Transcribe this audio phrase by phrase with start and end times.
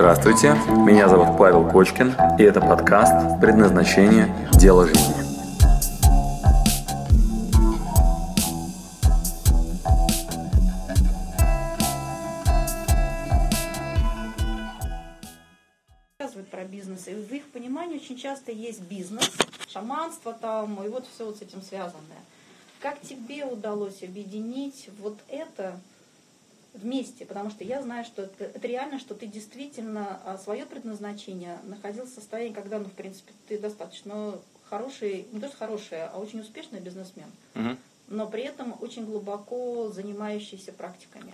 [0.00, 0.54] Здравствуйте,
[0.86, 4.34] меня зовут Павел Кочкин, и это подкаст «Предназначение.
[4.54, 5.12] Дело жизни».
[16.18, 19.30] рассказывают про бизнес, и в их понимании очень часто есть бизнес,
[19.68, 22.24] шаманство там, и вот все вот с этим связанное.
[22.80, 25.78] Как тебе удалось объединить вот это
[26.74, 27.24] вместе?
[27.26, 32.04] Потому что я знаю, что это, это реально, что ты действительно а, свое предназначение находил
[32.06, 34.38] в состоянии, когда, ну, в принципе, ты достаточно
[34.68, 37.76] хороший, не то что хороший, а очень успешный бизнесмен, Мгм.
[38.08, 41.32] но при этом очень глубоко занимающийся практиками.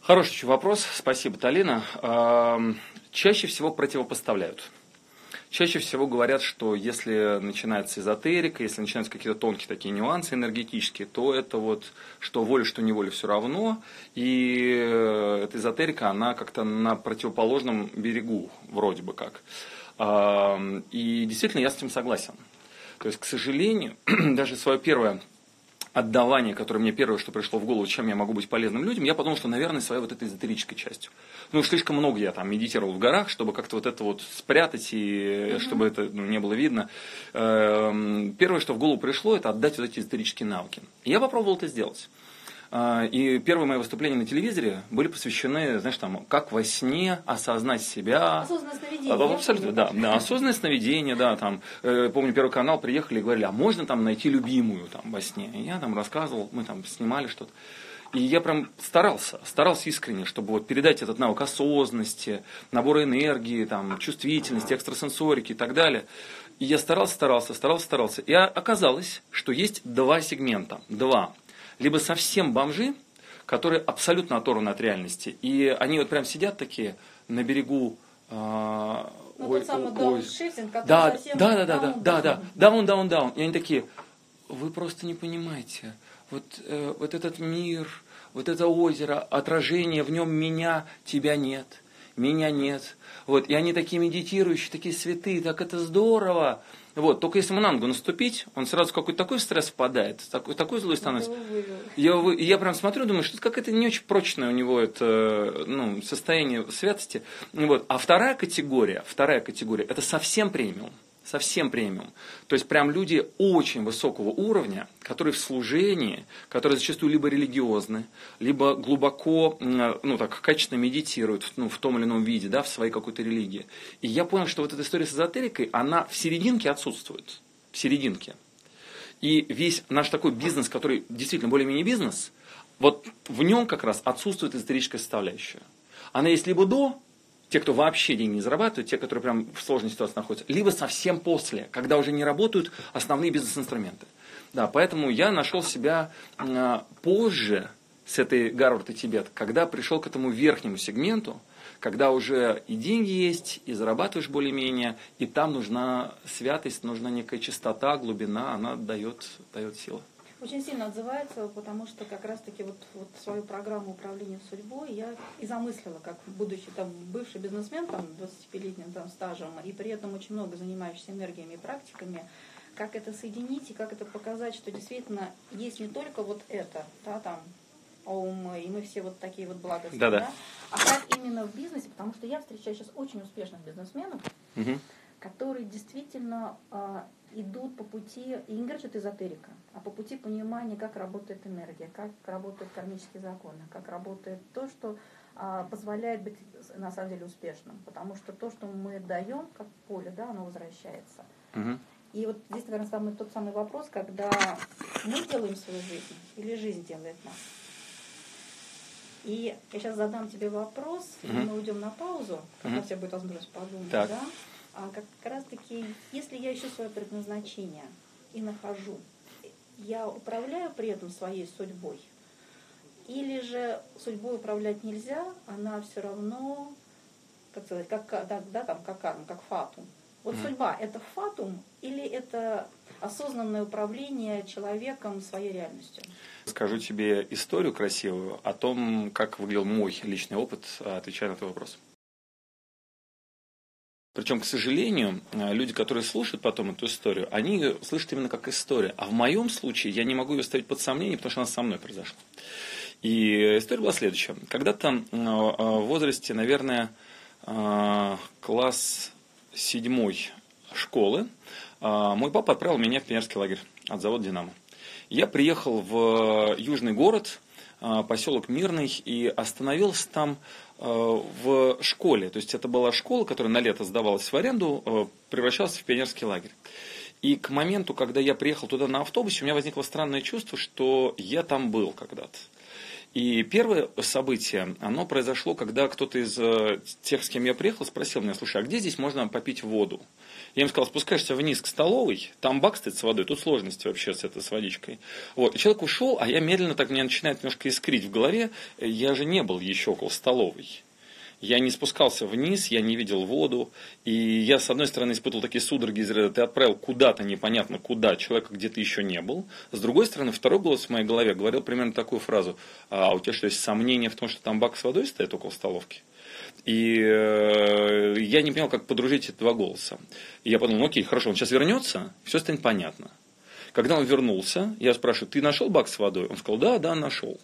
[0.00, 1.82] Хороший вопрос, спасибо, Талина.
[3.10, 4.70] Чаще всего противопоставляют.
[5.54, 11.32] Чаще всего говорят, что если начинается эзотерика, если начинаются какие-то тонкие такие нюансы энергетические, то
[11.32, 13.80] это вот что воля, что неволя все равно.
[14.16, 19.44] И э, эта эзотерика, она как-то на противоположном берегу, вроде бы как.
[20.90, 22.34] И действительно я с этим согласен.
[22.98, 25.20] То есть, к сожалению, даже свое первое
[25.94, 29.14] отдавание, которое мне первое, что пришло в голову, чем я могу быть полезным людям, я
[29.14, 31.12] подумал, что, наверное, своей вот этой эзотерической частью.
[31.52, 35.56] Ну, слишком много я там медитировал в горах, чтобы как-то вот это вот спрятать и
[35.60, 36.90] чтобы это ну, не было видно.
[37.32, 40.82] Эм, Первое, что в голову пришло, это отдать вот эти эзотерические навыки.
[41.04, 42.08] И я попробовал это сделать.
[42.76, 47.82] А, И первые мои выступления на телевизоре были посвящены, знаешь, там, как во сне осознать
[47.82, 49.14] себя, Осознанное сновидение.
[49.14, 50.14] а, Абсолютно, да, да.
[50.14, 54.28] Осознанное сновидение, да, там, э, помню, Первый канал приехали и говорили, а можно там найти
[54.28, 55.52] любимую там во сне?
[55.54, 57.52] И я там рассказывал, мы там снимали что-то.
[58.12, 63.98] И я прям старался, старался искренне, чтобы вот передать этот навык осознанности, набора энергии, там,
[63.98, 66.06] чувствительности, экстрасенсорики и так далее.
[66.58, 68.20] И я старался, старался, старался, старался.
[68.20, 71.34] И оказалось, что есть два сегмента, два.
[71.78, 72.94] Либо совсем бомжи,
[73.46, 75.36] которые абсолютно оторваны от реальности.
[75.42, 76.96] И они вот прям сидят такие
[77.28, 77.96] на берегу
[78.30, 82.42] а, Ну, ой, тот самый ой, который да, совсем да, да, да, да, да, да,
[82.54, 83.30] даун, даун, даун.
[83.30, 83.84] И они такие,
[84.48, 85.94] вы просто не понимаете,
[86.30, 87.88] вот, э, вот этот мир,
[88.32, 91.66] вот это озеро, отражение в нем меня, тебя нет,
[92.16, 92.96] меня нет.
[93.26, 96.62] Вот, и они такие медитирующие, такие святые, так это здорово.
[96.94, 100.80] Вот, только если ему на ногу наступить, он сразу какой-то такой стресс впадает, такой, такой
[100.80, 101.32] злой становится.
[101.96, 106.64] Я, я прям смотрю, думаю, что какое-то не очень прочное у него это ну, состояние
[106.70, 107.22] святости.
[107.52, 107.84] Вот.
[107.88, 110.92] А вторая категория, вторая категория, это совсем премиум.
[111.24, 112.12] Совсем премиум.
[112.48, 118.04] То есть прям люди очень высокого уровня, которые в служении, которые зачастую либо религиозны,
[118.40, 122.92] либо глубоко, ну так, качественно медитируют ну, в том или ином виде, да, в своей
[122.92, 123.64] какой-то религии.
[124.02, 127.40] И я понял, что вот эта история с эзотерикой, она в серединке отсутствует.
[127.72, 128.34] В серединке.
[129.22, 132.32] И весь наш такой бизнес, который действительно более-менее бизнес,
[132.78, 135.62] вот в нем как раз отсутствует эзотерическая составляющая.
[136.12, 137.00] Она есть либо до,
[137.48, 141.20] те, кто вообще деньги не зарабатывают, те, которые прям в сложной ситуации находятся, либо совсем
[141.20, 144.06] после, когда уже не работают основные бизнес-инструменты.
[144.52, 147.68] Да, поэтому я нашел себя а, позже
[148.06, 151.40] с этой Гарвард и Тибет, когда пришел к этому верхнему сегменту,
[151.80, 157.96] когда уже и деньги есть, и зарабатываешь более-менее, и там нужна святость, нужна некая чистота,
[157.96, 160.00] глубина, она дает, дает силы.
[160.40, 165.46] Очень сильно отзывается, потому что как раз-таки вот, вот свою программу управления судьбой я и
[165.46, 170.56] замыслила, как будучи там бывший бизнесмен, там 25-летним там, стажем, и при этом очень много
[170.56, 172.24] занимающийся энергиями и практиками,
[172.74, 177.20] как это соединить и как это показать, что действительно есть не только вот это, да,
[177.20, 177.40] там,
[178.04, 180.18] ом, и мы все вот такие вот благостные, Да-да.
[180.20, 180.32] да,
[180.72, 184.20] а как именно в бизнесе, потому что я встречаю сейчас очень успешных бизнесменов,
[184.56, 184.80] Мгм.
[185.24, 190.16] Которые действительно а, идут по пути, и не говорят, что это эзотерика, а по пути
[190.16, 194.98] понимания, как работает энергия, как работают кармические законы, как работает то, что
[195.34, 196.36] а, позволяет быть
[196.76, 197.78] на самом деле успешным.
[197.86, 201.24] Потому что то, что мы даем, как поле, да, оно возвращается.
[201.54, 201.80] Мгм.
[202.12, 204.30] И вот здесь, наверное, самый, тот самый вопрос, когда
[205.04, 207.34] мы делаем свою жизнь или жизнь делает нас.
[209.24, 211.46] И я сейчас задам тебе вопрос, и Мгм.
[211.46, 212.84] мы уйдем на паузу, когда Мгм.
[212.84, 214.10] у тебя будет возможность подумать, Так.
[214.10, 214.20] да?
[214.76, 217.84] А как раз таки, если я ищу свое предназначение
[218.32, 218.98] и нахожу,
[219.78, 222.00] я управляю при этом своей судьбой,
[223.06, 226.72] или же судьбой управлять нельзя, она все равно,
[227.52, 229.86] как сказать, как, да, да, там, как карма, как фатум.
[230.22, 232.66] Вот судьба– это фатум или это
[233.00, 236.02] осознанное управление человеком своей реальностью?
[236.46, 241.78] Скажу тебе историю красивую о том, как выглядел мой личный опыт, отвечая на твой вопрос.
[244.14, 248.48] Причем, к сожалению, э, люди, которые слушают потом эту историю, они ее слышат именно как
[248.48, 248.94] историю.
[248.96, 251.62] А в моем случае я не могу ее ставить под сомнение, потому что она со
[251.62, 252.16] мной произошла.
[253.02, 254.36] И история была следующая.
[254.48, 256.90] Когда-то э, в возрасте, наверное,
[257.42, 259.12] э, класс
[259.52, 260.30] седьмой
[260.72, 261.26] школы,
[261.80, 264.54] э, мой папа отправил меня в пионерский лагерь от завода «Динамо».
[265.10, 267.40] Я приехал в южный город,
[267.80, 270.38] э, поселок Мирный, и остановился там
[270.73, 272.30] э, в школе.
[272.30, 276.26] То есть это была школа, которая на лето сдавалась в аренду, э, превращалась в пионерский
[276.26, 276.50] лагерь.
[277.22, 281.14] И к моменту, когда я приехал туда на автобусе, у меня возникло странное чувство, что
[281.16, 282.38] я там был когда-то.
[283.14, 288.20] И первое событие, оно произошло, когда кто-то из э, тех, с кем я приехал, спросил
[288.20, 290.02] меня, слушай, а где здесь можно попить воду?
[290.56, 294.14] Я им сказал, спускаешься вниз к столовой, там бак стоит с водой, тут сложности вообще
[294.14, 294.98] с этой с водичкой.
[295.36, 295.54] Вот.
[295.54, 299.24] И человек ушел, а я медленно так, мне начинает немножко искрить в голове, я же
[299.24, 300.82] не был еще около столовой.
[301.44, 303.70] Я не спускался вниз, я не видел воду.
[304.06, 308.16] И я, с одной стороны, испытывал такие судороги из ряда, ты отправил куда-то непонятно куда,
[308.16, 309.46] человека где то еще не был.
[309.70, 312.58] С другой стороны, второй голос в моей голове говорил примерно такую фразу.
[312.88, 315.50] А у тебя что, есть сомнения в том, что там бак с водой стоит около
[315.50, 316.00] столовки?
[316.64, 319.98] И э, я не понял, как подружить эти два голоса.
[320.44, 323.10] И я подумал, ну окей, хорошо, он сейчас вернется, все станет понятно.
[323.74, 326.26] Когда он вернулся, я спрашиваю, ты нашел бак с водой?
[326.26, 327.38] Он сказал, да, да, нашел.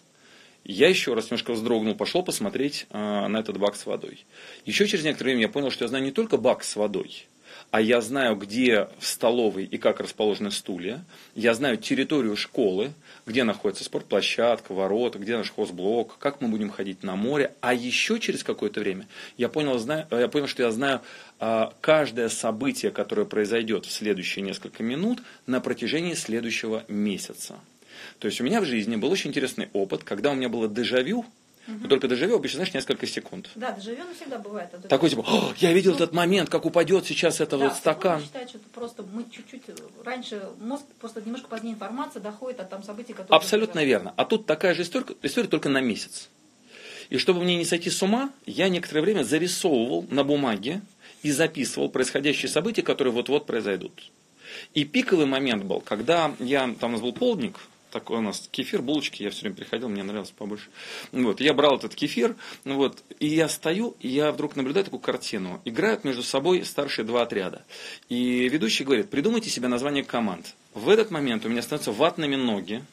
[0.63, 2.97] Я еще раз немножко вздрогнул, пошел посмотреть э,
[3.27, 4.25] на этот бак с водой.
[4.65, 7.25] Еще через некоторое время я понял, что я знаю не только бак с водой,
[7.71, 11.03] а я знаю, где в столовой и как расположены стулья.
[11.35, 12.93] Я знаю территорию школы,
[13.25, 17.53] где находится спортплощадка, ворота, где наш хозблок, как мы будем ходить на море.
[17.61, 21.01] А еще через какое-то время я понял, знаю, я понял что я знаю
[21.39, 27.55] а, каждое событие, которое произойдет в следующие несколько минут на протяжении следующего месяца.
[28.19, 31.25] То есть у меня в жизни был очень интересный опыт, когда у меня было дежавю,
[31.67, 31.77] Угу.
[31.81, 33.49] Но только дежавю обычно, знаешь, несколько секунд.
[33.55, 34.69] Да, дежавю всегда бывает.
[34.73, 37.77] Это Такой типа, О, я видел ну, этот момент, как упадет сейчас это да, вот
[37.77, 38.21] стакан.
[38.23, 39.63] считает, что просто мы чуть-чуть
[40.03, 43.35] раньше мозг просто немножко позднее информация доходит от там событий, которые.
[43.37, 44.13] Абсолютно верно.
[44.17, 46.29] А тут такая же история, история только на месяц.
[47.09, 50.81] И чтобы мне не сойти с ума, я некоторое время зарисовывал на бумаге
[51.23, 54.11] и записывал происходящие события, которые вот-вот произойдут.
[54.73, 57.57] И пиковый момент был, когда я, там у нас был полдник,
[57.91, 60.69] такой у нас кефир, булочки, я все время приходил, мне нравилось побольше.
[61.11, 65.61] Вот, я брал этот кефир, вот, и я стою, и я вдруг наблюдаю такую картину.
[65.65, 67.63] Играют между собой старшие два отряда.
[68.09, 70.55] И ведущий говорит, придумайте себе название команд.
[70.73, 72.83] В этот момент у меня становятся ватными ноги,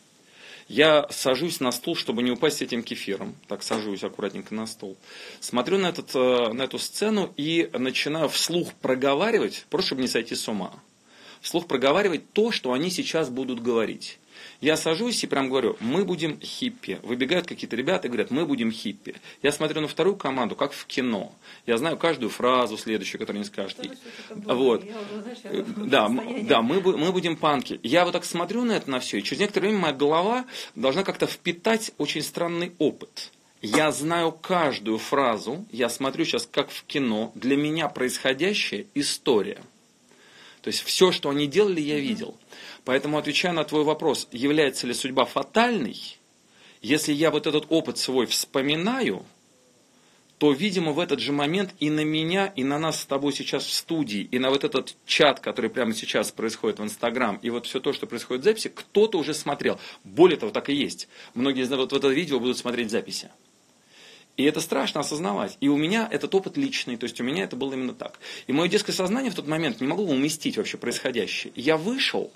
[0.68, 3.34] я сажусь на стул, чтобы не упасть этим кефиром.
[3.48, 4.98] Так сажусь аккуратненько на стол.
[5.40, 10.34] Смотрю на, этот, э, на эту сцену и начинаю вслух проговаривать, просто чтобы не сойти
[10.34, 10.74] с ума.
[11.40, 14.18] Вслух проговаривать то, что они сейчас будут говорить.
[14.60, 16.98] Я сажусь и прям говорю, мы будем хиппи.
[17.02, 19.16] Выбегают какие-то ребята и говорят, мы будем хиппи.
[19.42, 21.32] Я смотрю на вторую команду, как в кино.
[21.66, 23.78] Я знаю каждую фразу следующую, которую они скажут.
[24.30, 24.84] Вот.
[25.76, 26.08] да,
[26.42, 27.78] да мы, мы будем панки.
[27.82, 30.44] Я вот так смотрю на это на все, и через некоторое время моя голова
[30.74, 33.30] должна как-то впитать очень странный опыт.
[33.60, 39.60] Я знаю каждую фразу, я смотрю сейчас как в кино, для меня происходящая история.
[40.68, 42.36] То есть все, что они делали, я видел.
[42.84, 45.96] Поэтому, отвечая на твой вопрос, является ли судьба фатальной,
[46.82, 49.24] если я вот этот опыт свой вспоминаю,
[50.36, 53.64] то, видимо, в этот же момент и на меня, и на нас с тобой сейчас
[53.64, 57.64] в студии, и на вот этот чат, который прямо сейчас происходит в Инстаграм, и вот
[57.64, 59.80] все то, что происходит в записи, кто-то уже смотрел.
[60.04, 61.08] Более того, так и есть.
[61.32, 63.30] Многие вот в это видео будут смотреть записи.
[64.38, 65.58] И это страшно осознавать.
[65.60, 68.18] И у меня этот опыт личный, то есть у меня это было именно так.
[68.46, 71.52] И мое детское сознание в тот момент не могло уместить вообще происходящее.
[71.56, 72.32] я вышел,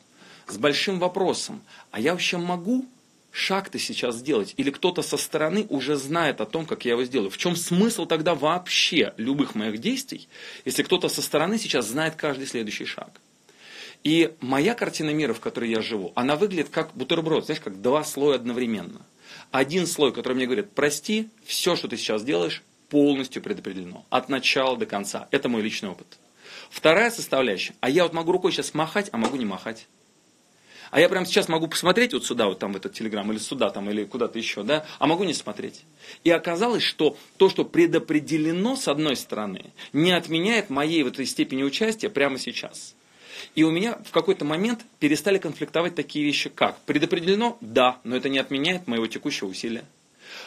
[0.49, 2.87] с большим вопросом, а я вообще могу
[3.31, 4.53] шаг-то сейчас сделать?
[4.57, 7.31] Или кто-то со стороны уже знает о том, как я его сделаю?
[7.31, 10.29] В чем смысл тогда вообще любых моих действий,
[10.65, 13.21] если кто-то со стороны сейчас знает каждый следующий шаг?
[14.03, 18.03] И моя картина мира, в которой я живу, она выглядит как бутерброд, знаешь, как два
[18.03, 19.03] слоя одновременно.
[19.51, 24.05] Один слой, который мне говорит, прости, все, что ты сейчас делаешь, полностью предопределено.
[24.11, 25.29] От начала до конца.
[25.31, 26.19] Это мой личный опыт.
[26.71, 29.87] Вторая составляющая, а я вот могу рукой сейчас махать, а могу не махать.
[30.91, 33.71] А я прямо сейчас могу посмотреть вот сюда, вот там в этот телеграм, или сюда,
[33.71, 35.85] там, или куда-то еще, да, а могу не смотреть.
[36.23, 41.63] И оказалось, что то, что предопределено с одной стороны, не отменяет моей вот этой степени
[41.63, 42.95] участия прямо сейчас.
[43.55, 48.29] И у меня в какой-то момент перестали конфликтовать такие вещи, как предопределено, да, но это
[48.29, 49.85] не отменяет моего текущего усилия.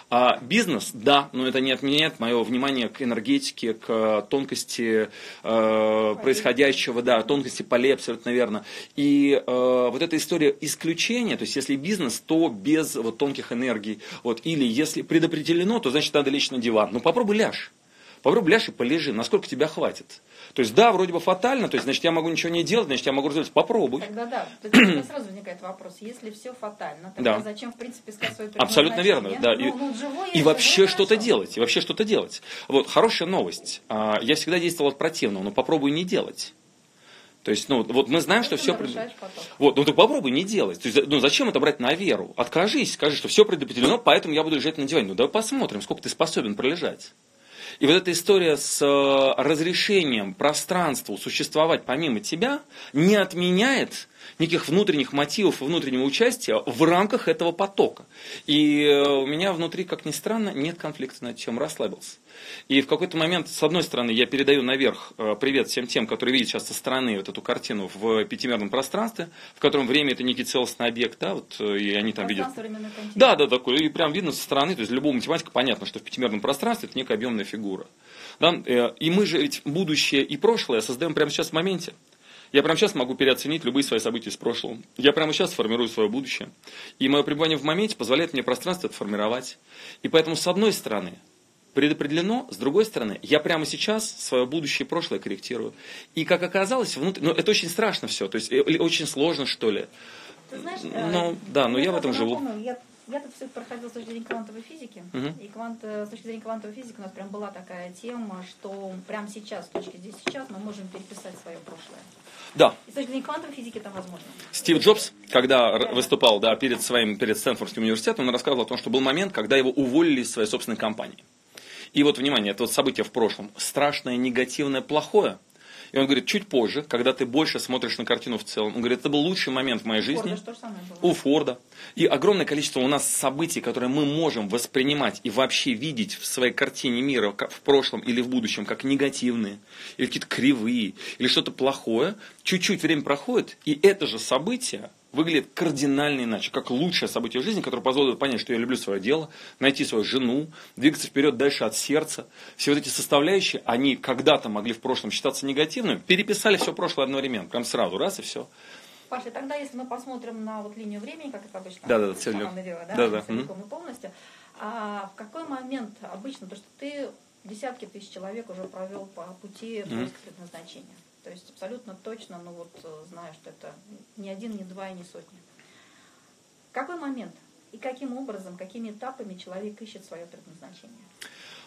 [0.09, 5.09] А бизнес, да, но это не отменяет мое внимание к энергетике, к тонкости
[5.43, 8.65] э, происходящего, да, тонкости полей, абсолютно верно.
[8.95, 13.99] И э, вот эта история исключения, то есть если бизнес, то без вот тонких энергий,
[14.23, 16.89] вот, или если предопределено, то значит надо лечь на диван.
[16.91, 17.71] Ну попробуй ляжь.
[18.21, 20.21] Попробуй ляжь и полежи, насколько тебя хватит.
[20.55, 23.05] То есть, да, вроде бы фатально, то есть, значит, я могу ничего не делать, значит,
[23.05, 23.51] я могу разделать.
[23.51, 23.99] Попробуй.
[23.99, 24.47] Тогда да.
[24.61, 25.97] То есть, у меня сразу возникает вопрос.
[25.99, 27.43] Если все фатально, тогда Да.
[27.43, 29.53] зачем, в принципе, искать свое Абсолютно верно, да.
[29.53, 32.41] Ну, И- ну, живой И вообще что-то делать, и вообще что-то делать.
[32.69, 33.81] Вот, хорошая новость.
[33.89, 36.53] А, Я всегда действовал от противного, но попробуй не делать.
[37.43, 38.73] То есть, ну, вот мы знаем, что Ты все...
[38.73, 38.97] поток.
[39.59, 40.81] Вот, ну ты попробуй не делать.
[40.81, 42.33] То есть, ну зачем это брать на веру?
[42.37, 45.09] Откажись, скажи, что все предопределено, поэтому я буду лежать на диване.
[45.09, 47.11] Ну давай посмотрим, сколько ты способен пролежать.
[47.79, 52.61] И вот эта история с э, разрешением пространству существовать помимо тебя
[52.93, 54.07] не отменяет
[54.39, 58.05] никаких внутренних мотивов и внутреннего участия в рамках этого потока.
[58.45, 62.17] И э, у меня внутри, как ни странно, нет конфликта на эту тему, расслабился.
[62.67, 66.33] И в какой-то момент, с одной стороны, я передаю наверх э, привет всем тем, которые
[66.33, 70.43] видят сейчас со стороны вот эту картину в пятимерном пространстве, в котором время это некий
[70.43, 72.47] целостный объект, да, вот, э, и они там видят
[73.15, 73.77] да, да, такой.
[73.77, 76.97] И прям видно со стороны, то есть любому математику понятно, что в пятимерном пространстве это
[76.97, 77.85] некая объемная фигура.
[78.39, 78.53] Да?
[78.65, 81.93] э, И мы же ведь будущее и прошлое создаем прямо сейчас в моменте.
[82.51, 84.77] Я прямо сейчас могу переоценить любые свои события из прошлого.
[84.97, 86.49] Я прямо сейчас формирую свое будущее.
[86.99, 89.57] И мое пребывание в моменте позволяет мне пространство это формировать.
[90.03, 91.13] И поэтому, с одной стороны,
[91.75, 95.73] предопределено, с другой стороны, я прямо сейчас свое будущее и прошлое корректирую.
[96.15, 99.69] И как оказалось, внутри, ну, это очень страшно все, то есть э, очень сложно, что
[99.69, 99.85] ли.
[100.49, 102.41] Ты знаешь, Ну, э, да, но я в этом живу.
[102.59, 102.77] Я,
[103.07, 105.03] я тут все проходила с точки зрения квантовой физики.
[105.13, 105.35] Мгм.
[105.39, 108.93] И квант, э, с точки зрения квантовой физики у нас прям была такая тема, что
[109.07, 111.99] прямо сейчас, с точки здесь сейчас, мы можем переписать свое прошлое.
[112.55, 114.25] Да, И с точки зрения квантовой физики это возможно.
[114.53, 118.77] Стив Джобс, когда р- выступал да, перед своим перед Стэнфордским университетом, он рассказывал о том,
[118.77, 121.21] что был момент, когда его уволили из своей собственной компании.
[121.95, 123.49] И вот, внимание, это вот событие в прошлом.
[123.55, 125.39] Страшное, негативное, плохое.
[125.93, 128.99] И он говорит, чуть позже, когда ты больше смотришь на картину в целом, он говорит,
[128.99, 130.21] это был лучший момент в моей жизни.
[130.21, 131.09] Форда что же самое было?
[131.09, 131.59] У Форда.
[131.95, 136.51] И огромное количество у нас событий, которые мы можем воспринимать и вообще видеть в своей
[136.51, 139.57] картине мира в прошлом или в будущем как негативные,
[139.95, 142.15] или какие-то кривые, или что-то плохое.
[142.43, 147.61] Чуть-чуть время проходит, и это же событие выглядит кардинально иначе, как лучшее событие в жизни,
[147.61, 149.29] которое позволит понять, что я люблю свое дело,
[149.59, 152.27] найти свою жену, двигаться вперед дальше от сердца.
[152.55, 157.47] Все вот эти составляющие, они когда-то могли в прошлом считаться негативными, переписали все прошлое одновременно,
[157.47, 158.47] прям сразу, раз и все.
[159.09, 162.55] Паша, тогда если мы посмотрим на вот линию времени, как это обычно Да-да-да, Шаман целиком.
[162.55, 164.11] навела, да, Да-да, целиком и полностью,
[164.59, 167.09] а в какой момент обычно, то что ты
[167.43, 170.85] десятки тысяч человек уже провел по пути поиска предназначения,
[171.25, 173.73] то есть абсолютно точно, ну вот э, знаю, что это
[174.15, 175.39] не один, не два и не сотни.
[176.71, 177.35] Какой момент
[177.71, 180.95] и каким образом, какими этапами человек ищет свое предназначение?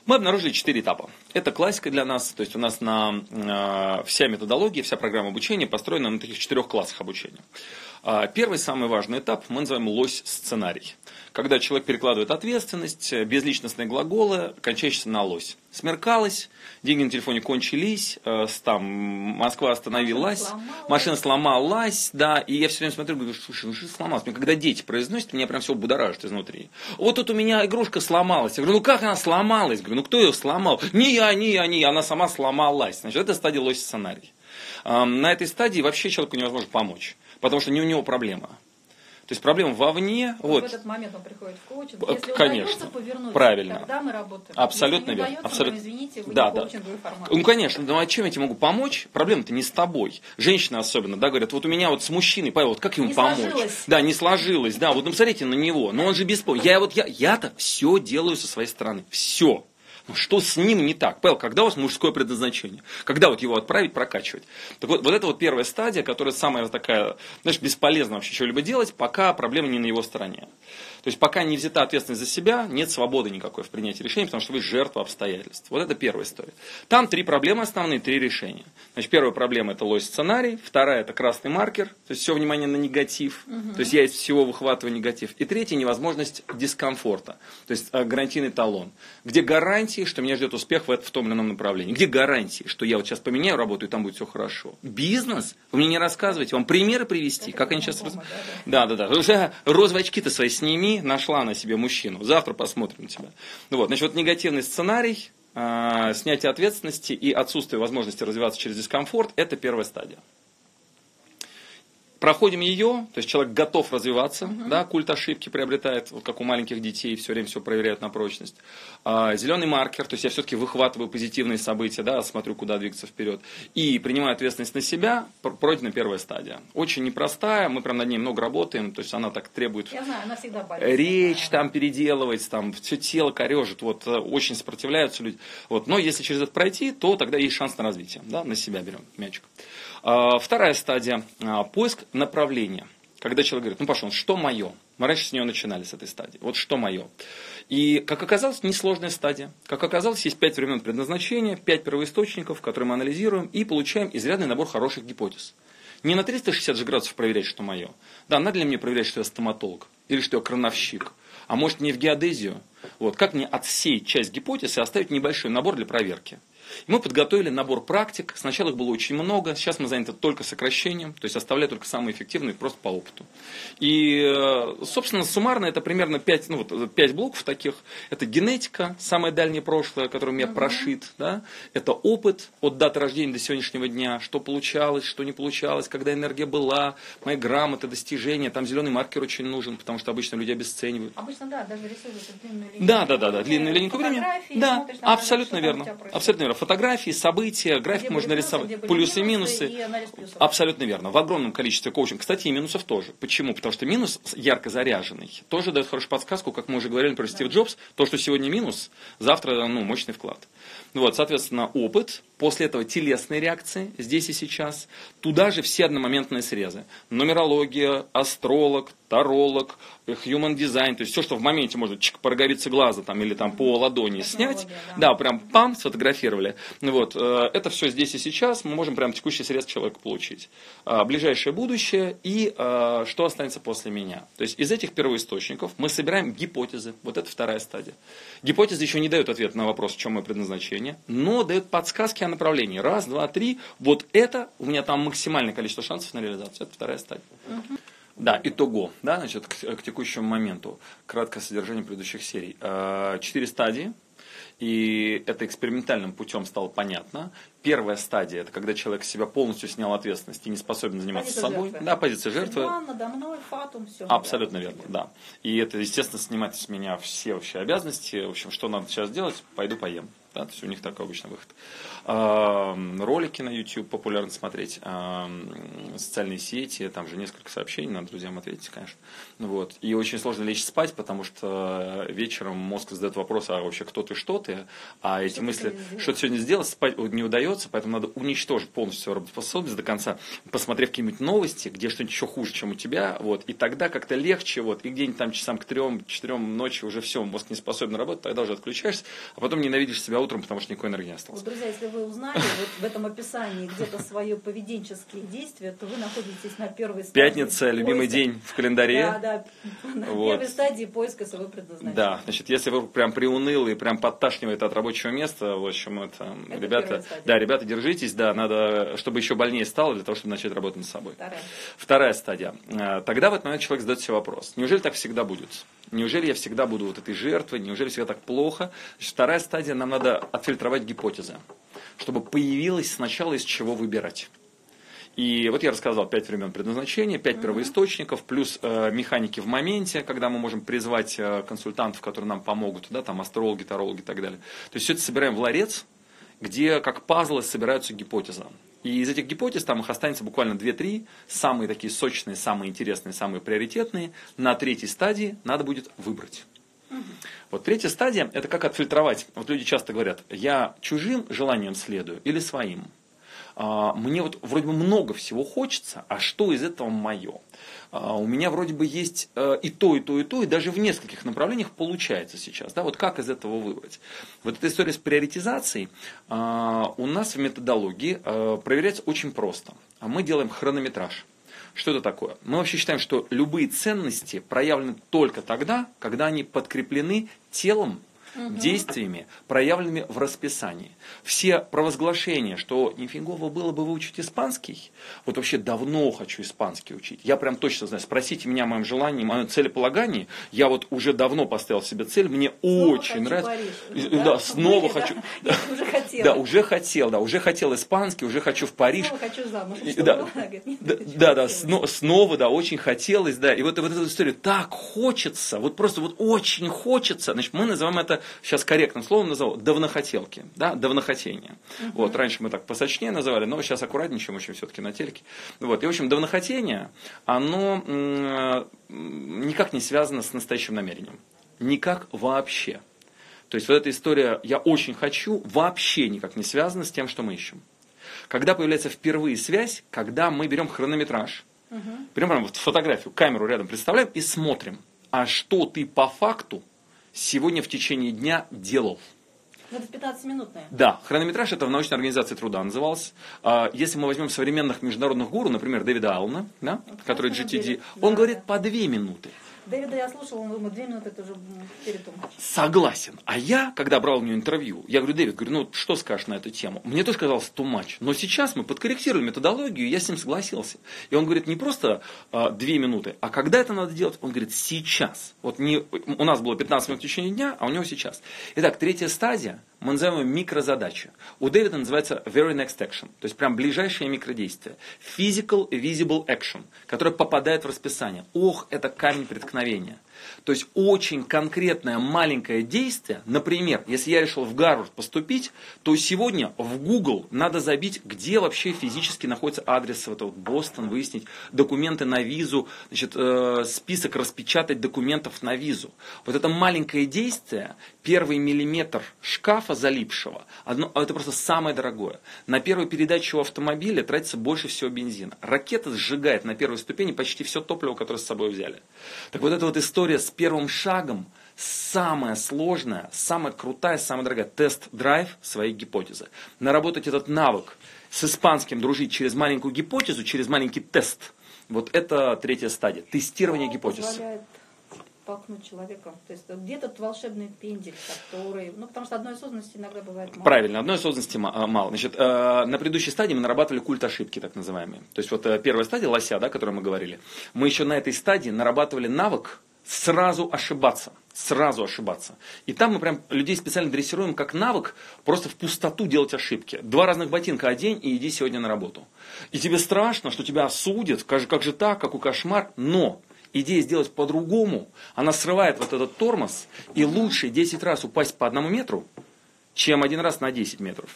[0.07, 1.11] Мы обнаружили четыре этапа.
[1.35, 5.67] Это классика для нас, то есть у нас на, э, вся методология, вся программа обучения
[5.67, 7.41] построена на таких четырех классах обучения.
[8.03, 10.95] А, Первый, самый важный этап мы называем лось-сценарий.
[11.33, 15.59] Когда человек перекладывает ответственность, э, безличностные глаголы, кончающиеся на лось.
[15.71, 16.49] Смеркалось,
[16.83, 20.89] деньги на телефоне кончились, э, там Москва остановилась, Машина сломалась.
[20.89, 24.25] машина сломалась, да, и я все время смотрю, говорю, слушай, ну что сломалось?
[24.25, 26.71] Мне когда дети произносят, меня прям все будоражит изнутри.
[26.97, 28.57] Вот тут у меня игрушка сломалась.
[28.57, 29.68] Я говорю, ну как она сломалась?
[29.77, 30.81] Говорю, ну кто ее сломал?
[30.93, 33.01] Не я, не я, не я, она сама сломалась.
[33.01, 34.33] Значит, это стадия лось сценарий.
[34.85, 38.51] На этой стадии вообще человеку невозможно помочь, потому что не у него проблема.
[39.29, 40.63] То есть проблема вовне, Вот.
[40.63, 42.03] вот, В этот момент он приходит в коучинг.
[42.09, 42.65] Э, Если конечно.
[42.65, 43.79] удается повернуть, Правильно.
[43.81, 44.55] тогда мы работаем.
[44.57, 45.25] Абсолютно Если не верно.
[45.33, 45.75] удается, Абсолютно.
[45.75, 46.69] ну, извините, вы Да, не да.
[47.03, 47.31] формат.
[47.31, 49.07] Ну, конечно, ну а чем я тебе могу помочь?
[49.13, 50.23] Проблема-то не с тобой.
[50.39, 53.13] Женщины особенно, да, говорят, вот у меня вот с мужчиной, Павел, вот как ему Не
[53.15, 53.37] помочь?
[53.39, 53.85] сложилось.
[53.87, 56.67] Да, не сложилось, да, вот ну, посмотрите на него, но он же беспомощный.
[56.71, 59.67] Я вот, я, я-то все делаю со своей стороны, все.
[60.09, 61.21] Ну, что с ним не так?
[61.21, 62.83] Павел, когда у вас мужское предназначение?
[63.05, 64.45] Когда вот его отправить, прокачивать?
[64.81, 68.95] Так вот, вот это вот первая стадия, которая самая такая, знаешь, бесполезно вообще что-либо делать,
[68.95, 70.49] пока проблема не на его стороне.
[71.03, 74.41] То есть пока не взята ответственность за себя, нет свободы никакой в принятии решений, потому
[74.41, 75.67] что вы жертва обстоятельств.
[75.71, 76.53] Вот это первая история.
[76.89, 78.65] Там три проблемы основные, три решения.
[78.95, 82.77] Значит, первая проблема это лось сценарий, вторая это красный маркер, то есть все внимание на
[82.77, 85.31] негатив, то есть я из всего выхватываю негатив.
[85.39, 88.91] И третья невозможность дискомфорта, то есть э, гарантийный талон.
[89.25, 91.93] Где гарантии, что меня ждет успех в, это- в том или ином направлении?
[91.95, 94.75] Где гарантии, что я вот сейчас поменяю работу и там будет все хорошо?
[94.83, 95.55] Бизнес?
[95.73, 98.03] Вы мне не рассказываете, вам примеры привести, как они сейчас...
[98.03, 98.17] раз-
[98.67, 99.09] Да, да, да.
[99.09, 102.25] Уже розовые очки-то свои сними, нашла на себе мужчину.
[102.25, 103.31] Завтра посмотрим тебя.
[103.71, 109.31] Ну вот, значит, вот негативный сценарий, а, снятие ответственности и отсутствие возможности развиваться через дискомфорт–
[109.37, 110.19] это первая стадия.
[112.21, 114.69] Проходим ее, то есть человек готов развиваться, угу.
[114.69, 118.57] да, культ ошибки приобретает, вот как у маленьких детей, все время все проверяют на прочность.
[119.05, 123.41] А, зеленый маркер, то есть я все-таки выхватываю позитивные события, да, смотрю, куда двигаться вперед,
[123.75, 125.27] и принимаю ответственность на себя,
[125.61, 126.61] пройдена первая стадия.
[126.75, 130.23] Очень непростая, мы прям над ней много работаем, то есть она так требует я знаю,
[130.25, 135.39] она всегда речь, там переделывать, там все тело корежит, вот э, очень сопротивляются люди.
[135.69, 138.81] Вот, но если через это пройти, то тогда есть шанс на развитие, да, на себя
[138.81, 139.43] берем мячик.
[140.03, 142.87] А, вторая стадия а,– поиск направления.
[143.21, 144.73] Когда человек говорит, ну, пошел, что мое?
[144.97, 146.39] Мы раньше с нее начинали, с этой стадии.
[146.41, 147.09] Вот что мое?
[147.69, 149.53] И, как оказалось, несложная стадия.
[149.67, 154.69] Как оказалось, есть пять времен предназначения, пять первоисточников, которые мы анализируем и получаем изрядный набор
[154.69, 155.55] хороших гипотез.
[156.05, 157.91] Не на 360 же градусов проверять, что мое.
[158.29, 161.13] Да, надо ли мне проверять, что я стоматолог или что я крановщик.
[161.49, 162.61] А может не в геодезию?
[163.01, 166.39] Вот, как мне отсеять часть гипотез и оставить небольшой набор для проверки?
[166.87, 168.35] Мы подготовили набор практик.
[168.37, 172.15] Сначала их было очень много, сейчас мы заняты только сокращением, то есть оставляя только самые
[172.15, 173.25] эффективные просто по опыту.
[173.81, 177.75] И, э, собственно, суммарно это примерно 5, ну, вот, 5 блоков таких.
[178.11, 181.13] Это генетика, самое дальнее прошлое, которое у меня прошит.
[181.19, 181.43] Да?
[181.75, 186.47] Это опыт от даты рождения до сегодняшнего дня, что получалось, что не получалось, когда энергия
[186.47, 188.51] была, мои грамоты, достижения.
[188.51, 191.13] Там зеленый маркер очень нужен, потому что обычно люди обесценивают.
[191.17, 192.87] Обычно, да, даже рисуют длинную линейку.
[192.87, 194.25] Да, да, да, да, длинную линейку времени.
[194.55, 195.87] Да, абсолютно верно.
[196.13, 199.67] Абсолютно верно фотографии, события, график можно рисовать, плюсы и минусы.
[199.67, 199.87] И
[200.39, 201.11] Абсолютно верно.
[201.11, 202.21] В огромном количестве коучинг.
[202.21, 203.13] Кстати, и минусов тоже.
[203.21, 203.55] Почему?
[203.55, 207.49] Потому что минус ярко заряженный тоже дает хорошую подсказку, как мы уже говорили, например, Стив
[207.49, 210.49] Джобс, то, что сегодня минус, завтра ну, мощный вклад.
[210.95, 214.89] Вот, соответственно, опыт, после этого телесные реакции здесь и сейчас,
[215.21, 216.85] туда же все одномоментные срезы.
[217.11, 222.71] Нумерология, астролог, таролог, human design, то есть все, что в моменте можно чик, по роговице
[222.71, 224.67] глаза там, или там по ладони снять,
[224.97, 225.09] да.
[225.09, 226.57] да, прям пам, сфотографировали.
[226.81, 230.51] Вот, э, это все здесь и сейчас, мы можем прям текущий срез человека получить.
[230.85, 234.27] А, ближайшее будущее и а, что останется после меня.
[234.37, 237.95] То есть из этих первоисточников мы собираем гипотезы, вот это вторая стадия.
[238.43, 242.29] Гипотезы еще не дают ответ на вопрос, в чем мое предназначение, но дают подсказки о
[242.29, 242.79] направлении.
[242.79, 246.67] Раз, два, три, вот это, у меня там максимальное количество шансов на реализацию.
[246.67, 247.25] Это вторая стадия.
[247.49, 247.79] Угу.
[248.17, 250.81] Да, итого, да, значит, к, к текущему моменту.
[251.07, 252.57] Краткое содержание предыдущих серий.
[252.61, 253.93] А, четыре стадии,
[254.59, 257.31] и это экспериментальным путем стало понятно.
[257.63, 261.71] Первая стадия– это когда человек себя полностью снял ответственность и не способен заниматься позиция собой.
[261.71, 261.87] Жертвы.
[261.87, 262.63] Да, позиция жертвы.
[262.63, 264.07] Судьба, надо мной, фатум, все.
[264.07, 265.11] Абсолютно верно, да.
[265.45, 268.27] И это, естественно, снимает с меня все вообще обязанности.
[268.27, 269.45] В общем, что надо сейчас делать?
[269.55, 270.09] Пойду поем.
[270.39, 271.49] Да, то есть у них такой обычно выход.
[272.09, 274.81] Ролики на YouTube популярно смотреть,
[275.97, 278.97] социальные сети, там же несколько сообщений, надо друзьям ответить, конечно.
[279.39, 279.75] Вот.
[279.83, 284.15] И очень сложно лечь спать, потому что вечером мозг задает вопрос, а вообще кто ты,
[284.15, 284.61] что ты,
[285.03, 289.03] а эти что мысли, что ты сегодня сделал, спать не удается, поэтому надо уничтожить полностью
[289.03, 290.19] свою работоспособность до конца,
[290.51, 294.63] посмотрев какие-нибудь новости, где что-нибудь еще хуже, чем у тебя, вот, и тогда как-то легче,
[294.63, 298.23] вот, и где-нибудь там часам к трем, четырем ночи уже все, мозг не способен работать,
[298.23, 299.05] тогда уже отключаешься,
[299.37, 301.43] а потом ненавидишь себя утром, потому что никакой энергии не осталось.
[301.43, 305.97] Вот, друзья, если вы узнали вот в этом описании где-то свое поведенческие действия, то вы
[305.97, 307.29] находитесь на первой стадии.
[307.29, 307.71] Пятница, поиска.
[307.71, 309.03] любимый день в календаре.
[309.03, 309.45] Да, да,
[309.95, 310.33] на вот.
[310.33, 311.95] первой стадии поиска своего предназначения.
[311.95, 316.37] Да, значит, если вы прям приуныл и прям подташнивает от рабочего места, в общем, это,
[316.49, 320.53] это ребята, да, ребята, держитесь, да, надо, чтобы еще больнее стало, для того, чтобы начать
[320.53, 321.15] работать над собой.
[321.15, 321.41] Вторая.
[321.77, 322.55] Вторая стадия.
[322.69, 325.49] Э, тогда в этот момент человек задает себе вопрос, неужели так всегда будет?
[325.91, 327.61] Неужели я всегда буду вот этой жертвой?
[327.61, 328.71] Неужели всегда так плохо?
[328.97, 331.37] Значит, вторая стадия, нам надо отфильтровать гипотезы,
[331.99, 334.31] чтобы появилось сначала из чего выбирать.
[335.17, 340.29] И вот я рассказал пять времен предназначения, пять первоисточников, плюс э, механики в моменте, когда
[340.29, 344.39] мы можем призвать э, консультантов, которые нам помогут, да, там астрологи, тарологи и так далее.
[344.71, 345.87] То есть все это собираем в ларец,
[346.41, 348.45] где как пазлы собираются гипотезы.
[348.85, 353.41] И из этих гипотез там их останется буквально 2-3, самые такие сочные, самые интересные, самые
[353.41, 354.13] приоритетные.
[354.37, 356.45] На третьей стадии надо будет выбрать.
[357.51, 359.27] Вот третья стадия– это как отфильтровать.
[359.35, 362.85] Вот люди часто говорят, я чужим желанием следую или своим.
[363.61, 367.41] А, мне вот вроде бы много всего хочется, а что из этого мое?
[367.91, 370.71] А, у меня вроде бы есть э, и то, и то, и то, и даже
[370.71, 372.73] в нескольких направлениях получается сейчас.
[372.73, 372.85] Да?
[372.85, 373.99] Вот как из этого выбрать?
[374.45, 375.89] Вот эта история с приоритизацией
[376.29, 379.73] а, у нас в методологии э, проверяется очень просто.
[380.01, 381.27] Мы делаем хронометраж.
[381.79, 382.37] Что это такое?
[382.43, 388.01] Мы вообще считаем, что любые ценности проявлены только тогда, когда они подкреплены телом,
[388.51, 390.91] действиями, проявленными в расписании.
[391.23, 394.91] Все провозглашения, что нифигово было бы выучить испанский,
[395.27, 397.21] вот вообще давно хочу испанский учить.
[397.25, 401.13] Я прям точно знаю, спросите меня о моем желании, о моем целеполагании, я вот уже
[401.13, 403.51] давно поставил себе цель, мне Снова очень нравится.
[403.89, 404.11] Париж.
[404.13, 404.39] Да, Да?
[404.39, 405.15] снова Были, хочу.
[405.43, 405.57] да?
[406.19, 406.35] Хотела.
[406.37, 409.07] Да, уже хотел, да, уже хотел испанский, уже хочу в Париж.
[409.09, 409.79] Снова хочу замуж.
[409.83, 411.47] И- да, говорит, «Нет, да, хочу, да, да, хотела».
[411.49, 413.55] сно- снова, да, очень хотелось, да.
[413.55, 417.33] И вот, вот эту историю так хочется, вот просто вот очень хочется.
[417.33, 421.57] Значит, мы называем это, сейчас корректным словом назову, давнохотелки, да, давнохотение.
[421.95, 425.23] Вот, раньше мы так посочнее называли, но сейчас аккуратничаем очень все-таки на телеке.
[425.61, 426.91] Вот, и, в общем, давнохотение,
[427.27, 431.19] оно м, никак не связано с настоящим намерением.
[431.61, 432.81] Никак вообще.
[433.49, 437.23] То есть вот эта история «я очень хочу» вообще никак не связана с тем, что
[437.23, 437.63] мы ищем.
[438.29, 444.09] Когда появляется впервые связь, когда мы берем хронометраж, берем прям вот фотографию, камеру рядом представляем
[444.13, 444.79] и смотрим,
[445.11, 446.63] а что ты по факту
[447.13, 449.01] сегодня в течение дня делал.
[449.71, 450.65] Ну, это 15-минутное.
[450.71, 453.13] Да, хронометраж это в научной организации труда назывался.
[453.43, 458.17] А, Если мы возьмем современных международных гуру, например, Дэвида Аллена, да, который GTD, он да,
[458.17, 458.43] говорит да.
[458.47, 459.29] по две минуты.
[459.71, 461.11] Дэвида я слушала, он думает, две минуты
[461.85, 462.31] перед умом.
[462.39, 463.19] Согласен.
[463.25, 466.35] А я, когда брал у него интервью, я говорю, Дэвид, говорю, ну что скажешь на
[466.35, 466.81] эту тему?
[466.85, 467.97] Мне тоже казалось much.
[468.01, 470.79] Но сейчас мы подкорректировали методологию, я с ним согласился.
[471.11, 472.03] И он говорит, не просто
[472.33, 474.19] а, две минуты, а когда это надо делать?
[474.21, 475.35] Он говорит, сейчас.
[475.43, 478.23] Вот не, у нас было 15 минут в течение дня, а у него сейчас.
[478.57, 481.11] Итак, третья стадия, мы называем ее микрозадача.
[481.39, 484.77] У Дэвида называется very next action, то есть прям ближайшее микродействие.
[485.17, 488.25] Physical visible action, которое попадает в расписание.
[488.33, 489.99] Ох, это камень преткновения.
[490.45, 495.53] То есть очень конкретное маленькое действие, например, если я решил в Гарвард поступить,
[495.83, 502.05] то сегодня в Google надо забить, где вообще физически находится адрес этого Бостон, выяснить документы
[502.05, 505.91] на визу, значит, э, список распечатать документов на визу.
[506.25, 512.21] Вот это маленькое действие, первый миллиметр шкафа залипшего, одно, это просто самое дорогое.
[512.47, 515.37] На первую передачу автомобиля тратится больше всего бензина.
[515.43, 518.81] Ракета сжигает на первой ступени почти все топливо, которое с собой взяли.
[519.31, 524.47] Так вот эта вот история с первым шагом, самая сложная, самая крутая, самая дорогая.
[524.47, 526.29] Тест-драйв своей гипотезы.
[526.61, 527.77] Наработать этот навык
[528.11, 531.35] с испанским дружить через маленькую гипотезу, через маленький тест.
[531.69, 533.03] Вот это третья стадия.
[533.03, 534.07] Тестирование Что гипотез.
[534.07, 534.43] позволяет
[535.29, 536.15] толкнуть человека.
[536.27, 537.93] То есть где тот волшебный пендель,
[538.31, 538.73] который...
[538.75, 540.43] Ну, потому что одной осознанности иногда бывает мало.
[540.43, 541.91] Правильно, одной осознанности а, мало.
[541.91, 545.01] Значит, э, на предыдущей стадии мы нарабатывали культ ошибки, так называемый.
[545.13, 547.21] То есть вот э, первая стадия лося, да, о которой мы говорили.
[547.53, 551.13] Мы еще на этой стадии нарабатывали навык сразу ошибаться.
[551.33, 552.37] Сразу ошибаться.
[552.67, 556.79] И там мы прям людей специально дрессируем как навык просто в пустоту делать ошибки.
[556.83, 559.07] Два разных ботинка одень и иди сегодня на работу.
[559.51, 562.71] И тебе страшно, что тебя осудят, как же, как же так, какой кошмар.
[562.77, 563.23] Но
[563.55, 568.69] идея сделать по-другому, она срывает вот этот тормоз, и лучше 10 раз упасть по одному
[568.69, 569.07] метру,
[569.75, 571.09] чем один раз на 10 метров.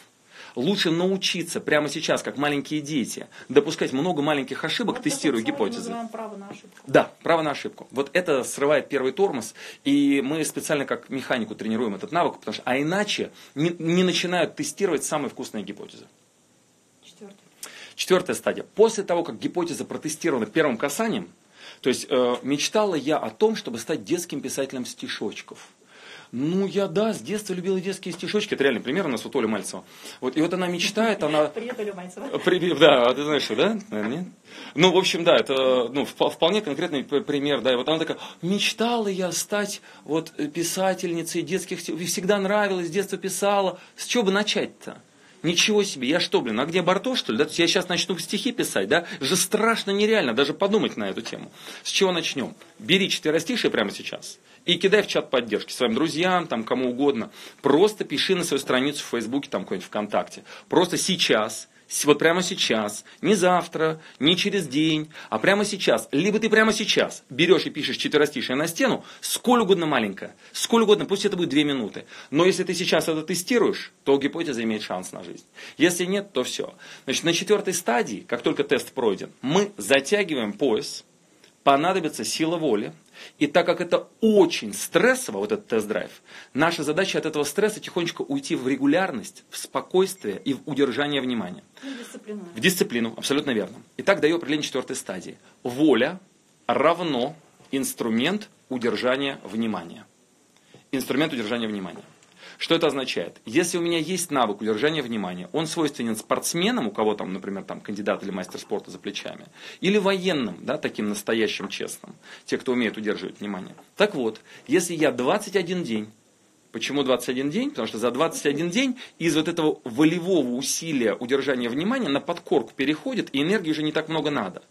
[0.55, 5.79] Лучше научиться прямо сейчас, как маленькие дети, допускать много маленьких ошибок, Вот тестируя мы гипотезы.
[5.79, 6.77] называем право на ошибку.
[6.85, 7.87] Да, право на ошибку.
[7.91, 12.63] Вот это срывает первый тормоз, и мы специально как механику тренируем этот навык, потому что,
[12.65, 16.05] а иначе не, не начинают тестировать самые вкусные гипотезы.
[17.03, 17.37] Четвертый.
[17.95, 18.65] Четвертая стадия.
[18.75, 21.29] После того, как гипотеза протестирована первым касанием,
[21.81, 25.67] то есть э, мечтала я о том, чтобы стать детским писателем стишочков.
[26.35, 28.55] Ну, я, да, с детства любила детские стишочки.
[28.55, 29.83] Это реальный пример у нас вот Оля Мальцева.
[30.19, 31.45] Вот, и вот она мечтает, она...
[31.53, 32.25] Привет, Оля Мальцева.
[32.43, 33.79] При- Да, а ты знаешь, что, да?
[33.91, 34.25] Нет?
[34.73, 35.53] Ну, в общем, да, это
[35.89, 37.73] ну, вп- вполне конкретный пример, да.
[37.73, 43.79] И вот она такая, мечтала я стать вот писательницей детских всегда нравилось, с детства писала.
[43.95, 44.97] С чего бы начать-то?
[45.43, 47.37] Ничего себе, я что, блин, а где Барто, что ли?
[47.37, 47.43] Да?
[47.43, 49.05] То есть я сейчас начну стихи писать, да?
[49.19, 51.51] Же страшно нереально даже подумать на эту тему.
[51.83, 52.55] С чего начнем?
[52.79, 57.31] Бери четверостишие прямо сейчас и кидай в чат поддержки своим друзьям, там, кому угодно.
[57.61, 60.43] Просто пиши на свою страницу в Фейсбуке, там, какой-нибудь ВКонтакте.
[60.69, 61.67] Просто сейчас,
[62.05, 66.09] вот прямо сейчас, не завтра, не через день, а прямо сейчас.
[66.11, 71.05] Либо ты прямо сейчас берешь и пишешь четверостишие на стену, сколь угодно маленькое, сколь угодно,
[71.05, 72.05] пусть это будет две минуты.
[72.31, 75.45] Но если ты сейчас это тестируешь, то гипотеза имеет шанс на жизнь.
[75.77, 76.73] Если нет, то все.
[77.05, 81.05] Значит, на четвертой стадии, как только тест пройден, мы затягиваем пояс,
[81.63, 82.93] понадобится сила воли.
[83.39, 86.11] И так как это очень стрессово, вот этот тест-драйв,
[86.53, 91.63] наша задача от этого стресса тихонечко уйти в регулярность, в спокойствие и в удержание внимания.
[91.83, 92.41] Ну, дисциплину.
[92.55, 93.77] В дисциплину, абсолютно верно.
[93.97, 95.37] Итак, даю определение четвертой стадии.
[95.63, 96.19] Воля
[96.67, 97.35] равно
[97.71, 100.05] инструмент удержания внимания.
[100.91, 102.03] Инструмент удержания внимания.
[102.57, 103.37] Что это означает?
[103.45, 107.81] Если у меня есть навык удержания внимания, он свойственен спортсменам, у кого там, например, там
[107.81, 109.45] кандидат или мастер спорта за плечами,
[109.81, 113.75] или военным, да, таким настоящим, честным, те, кто умеет удерживать внимание.
[113.95, 116.11] Так вот, если я 21 день
[116.73, 117.69] Почему 21 день?
[117.69, 123.29] Потому что за 21 день из вот этого волевого усилия удержания внимания на подкорку переходит,
[123.31, 124.63] и энергии уже не так много надо.